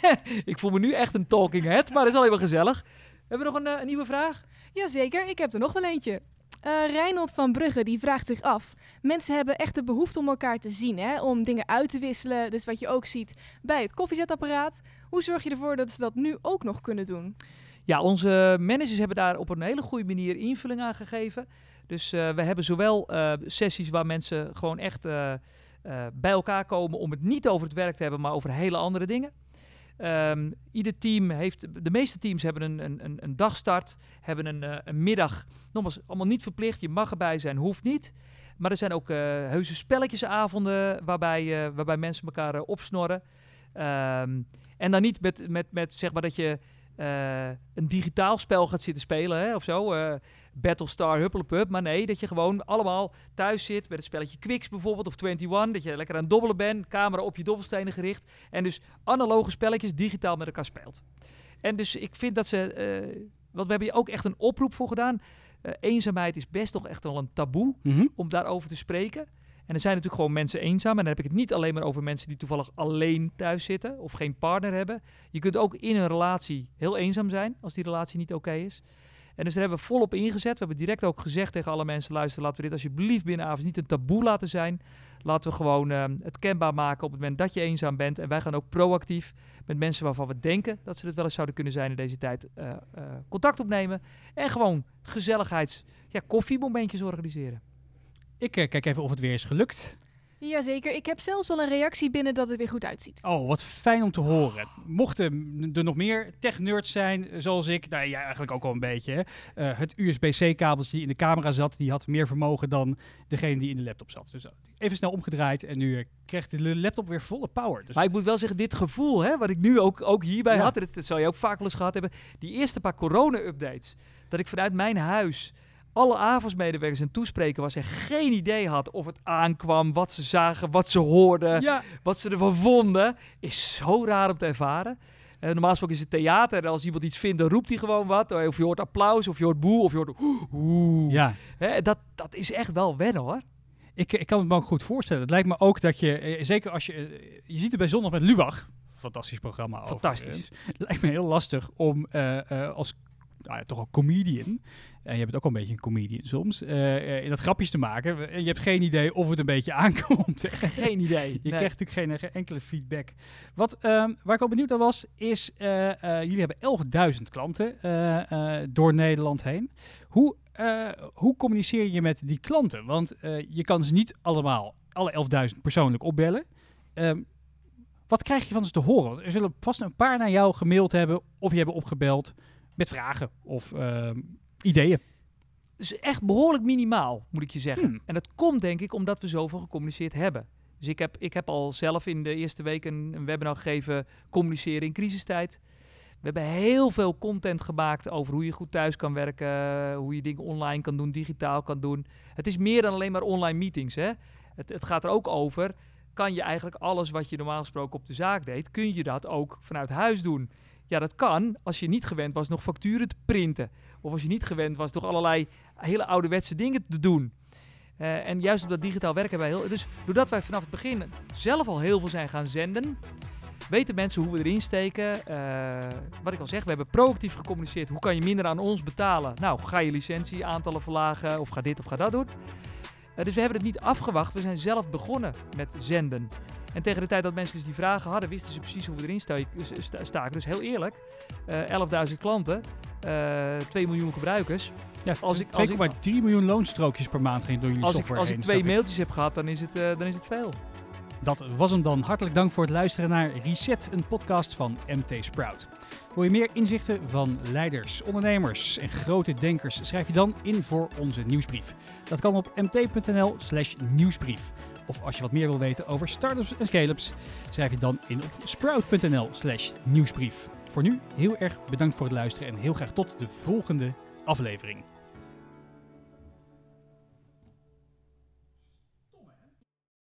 [0.52, 2.84] ik voel me nu echt een talking head, maar dat is al even gezellig.
[3.28, 4.44] Hebben we nog een, eh, een nieuwe vraag?
[4.72, 6.20] Jazeker, ik heb er nog wel eentje.
[6.60, 8.74] Eh Reinhold van Brugge die vraagt zich af.
[9.00, 11.20] Mensen hebben echt de behoefte om elkaar te zien, hè?
[11.20, 12.50] om dingen uit te wisselen.
[12.50, 14.80] Dus wat je ook ziet bij het koffiezetapparaat.
[15.10, 17.36] Hoe zorg je ervoor dat ze dat nu ook nog kunnen doen?
[17.84, 21.48] Ja, onze managers hebben daar op een hele goede manier invulling aan gegeven.
[21.92, 25.34] Dus eh, we hebben zowel eh, sessies waar mensen gewoon echt eh,
[26.12, 29.06] bij elkaar komen om het niet over het werk te hebben, maar over hele andere
[29.06, 29.32] dingen.
[29.96, 35.02] Ehm, ieder team heeft, de meeste teams hebben een, een, een, dagstart, hebben een, een
[35.02, 35.44] middag.
[35.72, 38.12] Nogmaals, allemaal niet verplicht, je mag erbij zijn, hoeft niet.
[38.56, 39.16] Maar er zijn ook eh
[39.48, 43.22] heuse spelletjesavonden waarbij, waarbij mensen elkaar opsnorren.
[43.72, 44.42] Ehm,
[44.76, 46.58] en dan niet met, met, met zeg maar dat je
[47.74, 49.92] een digitaal spel gaat zitten spelen hè, of zo.
[50.52, 51.68] Battlestar, Huppelepup.
[51.68, 55.72] Maar nee, dat je gewoon allemaal thuis zit met het spelletje Quicks bijvoorbeeld of 21.
[55.72, 58.30] Dat je lekker aan het dobbelen bent, camera op je dobbelstenen gericht.
[58.50, 61.02] En dus analoge spelletjes digitaal met elkaar speelt.
[61.60, 62.72] En dus ik vind dat ze...
[62.72, 65.20] eh, want we hebben hier ook echt een oproep voor gedaan.
[65.60, 68.06] Eh, eenzaamheid is best toch echt wel een taboe Mhm.
[68.14, 69.26] om daarover te spreken.
[69.66, 70.90] En er zijn natuurlijk gewoon mensen eenzaam.
[70.98, 73.98] En dan heb ik het niet alleen maar over mensen die toevallig alleen thuis zitten
[73.98, 75.02] of geen partner hebben.
[75.30, 78.82] Je kunt ook in een relatie heel eenzaam zijn als die relatie niet oké is.
[79.34, 80.52] En dus daar hebben we volop ingezet.
[80.52, 83.76] We hebben direct ook gezegd tegen alle mensen: luister, laten we dit alsjeblieft binnenavond niet
[83.76, 84.80] een taboe laten zijn.
[85.22, 88.18] Laten we gewoon ehm, het kenbaar maken op het moment dat je eenzaam bent.
[88.18, 89.34] En wij gaan ook proactief
[89.66, 92.18] met mensen waarvan we denken dat ze het wel eens zouden kunnen zijn in deze
[92.18, 92.76] tijd eh, eh,
[93.28, 94.02] contact opnemen.
[94.34, 97.62] En gewoon gezelligheids, ja, koffiemomentjes organiseren.
[98.38, 99.96] Ik eh, kijk even of het weer is gelukt.
[100.48, 103.20] Jazeker, ik heb zelfs al een reactie binnen dat het weer goed uitziet.
[103.22, 104.68] Oh, wat fijn om te horen.
[104.86, 108.78] Mochten er nog meer tech-nerds zijn, eh, zoals ik, nou jij eigenlijk ook al een
[108.80, 109.26] beetje.
[109.54, 113.70] Eh, het USB-C-kabeltje die in de camera zat, die had meer vermogen dan degene die
[113.70, 114.28] in de laptop zat.
[114.32, 117.84] Dus eh, even snel omgedraaid en nu krijgt de laptop weer volle power.
[117.84, 120.56] Dus Maar ik moet wel zeggen, dit gevoel, hè, wat ik nu ook, ook hierbij
[120.56, 120.62] Ja.
[120.62, 123.96] had, en dat zal je ook vaak wel eens gehad hebben, die eerste paar corona-updates,
[124.28, 125.52] dat ik vanuit mijn huis
[125.92, 130.70] alle avondsmedewerkers en toespreken was en geen idee had of het aankwam, wat ze zagen,
[130.70, 134.98] wat ze hoorden, ja, wat ze ervan vonden, is zo raar om te ervaren.
[135.40, 136.64] Eh, normaal gesproken is het theater.
[136.64, 138.32] En als iemand iets vindt, dan roept hij gewoon wat.
[138.32, 140.12] Of je hoort applaus, of je hoort boe, of je hoort
[140.52, 141.12] oeh.
[141.12, 141.34] Ja.
[141.82, 143.40] Dat, dat is echt wel wennen hoor.
[143.94, 145.22] Ik, ik kan het me ook goed voorstellen.
[145.22, 147.88] Het lijkt me ook dat je, eh, zeker als je, eh, je ziet het bij
[147.88, 148.68] Zondag met Lubach,
[149.02, 149.86] fantastisch programma.
[149.86, 150.26] Fantastisch.
[150.26, 150.66] overigens.
[150.66, 152.94] Het lijkt me heel lastig om eh, eh, als
[153.42, 154.60] nou ja, toch een comedian,
[155.02, 157.70] en je bent ook wel een beetje een comedian soms, eh, eh, in dat grapjes
[157.70, 158.30] te maken.
[158.30, 160.44] En je hebt geen idee of het een beetje aankomt.
[160.48, 161.32] Geen idee.
[161.32, 161.52] Je Nee.
[161.52, 163.12] krijgt natuurlijk geen, enkele feedback.
[163.54, 167.82] Wat, ehm, waar ik wel benieuwd naar was, is eh, eh, jullie hebben 11.000 klanten
[167.82, 169.70] eh, eh, door Nederland heen.
[170.08, 172.84] Hoe, eh, hoe communiceer je met die klanten?
[172.84, 175.12] Want eh, je kan ze niet allemaal, alle
[175.54, 176.44] 11.000 persoonlijk opbellen.
[176.94, 177.20] Ehm,
[178.08, 179.24] wat krijg je van ze te horen?
[179.24, 182.34] Er zullen vast een paar naar jou gemaild hebben of je hebben opgebeld
[182.82, 184.20] met vragen of ehm,
[184.62, 185.00] ideeën.
[185.76, 187.88] is echt behoorlijk minimaal, moet ik je zeggen.
[187.88, 188.00] Hmm.
[188.04, 190.46] En dat komt denk ik omdat we zoveel gecommuniceerd hebben.
[190.78, 194.06] Dus ik heb, ik heb al zelf in de eerste week een, een webinar gegeven,
[194.30, 195.60] communiceren in crisistijd.
[196.20, 200.22] We hebben heel veel content gemaakt over hoe je goed thuis kan werken, hoe je
[200.22, 202.06] dingen online kan doen, digitaal kan doen.
[202.34, 203.94] Het is meer dan alleen maar online meetings.
[203.94, 204.12] Hè?
[204.54, 205.74] Het, het gaat er ook over,
[206.14, 209.26] kan je eigenlijk alles wat je normaal gesproken op de zaak deed, kun je dat
[209.26, 210.50] ook vanuit huis doen?
[210.86, 213.70] Ja, dat kan als je niet gewend was nog facturen te printen.
[214.00, 217.32] Of als je niet gewend was nog allerlei hele ouderwetse dingen te doen.
[217.96, 219.68] Eh, en juist op dat digitaal werken wij heel...
[219.68, 221.02] Dus doordat wij vanaf het begin
[221.34, 222.98] zelf al heel veel zijn gaan zenden...
[223.68, 225.26] weten mensen hoe we erin steken.
[225.26, 225.88] Eh,
[226.22, 227.88] wat ik al zeg, we hebben proactief gecommuniceerd.
[227.88, 229.34] Hoe kan je minder aan ons betalen?
[229.40, 232.26] Nou, ga je licentie aantallen verlagen of ga dit of ga dat doen.
[233.16, 234.32] Eh, dus we hebben het niet afgewacht.
[234.32, 236.28] We zijn zelf begonnen met zenden.
[236.74, 239.02] En tegen de tijd dat mensen dus die vragen hadden, wisten ze precies hoe we
[239.02, 239.36] erin sta-
[239.78, 240.32] sta- staken.
[240.32, 240.94] Dus heel eerlijk,
[241.46, 242.62] eh 11.000 klanten,
[243.00, 244.70] eh 2 miljoen gebruikers.
[245.02, 247.98] Ja, Als ik- als ik- 2,3 miljoen loonstrookjes per maand ging door jullie Als ik,
[247.98, 250.52] software als ik twee mailtjes heb gehad, dan is het, eh, dan is het veel.
[251.20, 252.00] Dat was hem dan.
[252.02, 255.68] Hartelijk dank voor het luisteren naar Reset, een podcast van MT Sprout.
[256.14, 259.78] Wil je meer inzichten van leiders, ondernemers en grote denkers?
[259.82, 261.74] Schrijf je dan in voor onze nieuwsbrief.
[262.08, 264.40] Dat kan op mt.nl slash nieuwsbrief.
[264.86, 267.12] Of als je wat meer wil weten over startups en scale-ups,
[267.50, 270.48] schrijf je dan in op sprout.nl slash nieuwsbrief.
[270.70, 273.92] Voor nu heel erg bedankt voor het luisteren en heel graag tot de volgende
[274.24, 274.84] aflevering.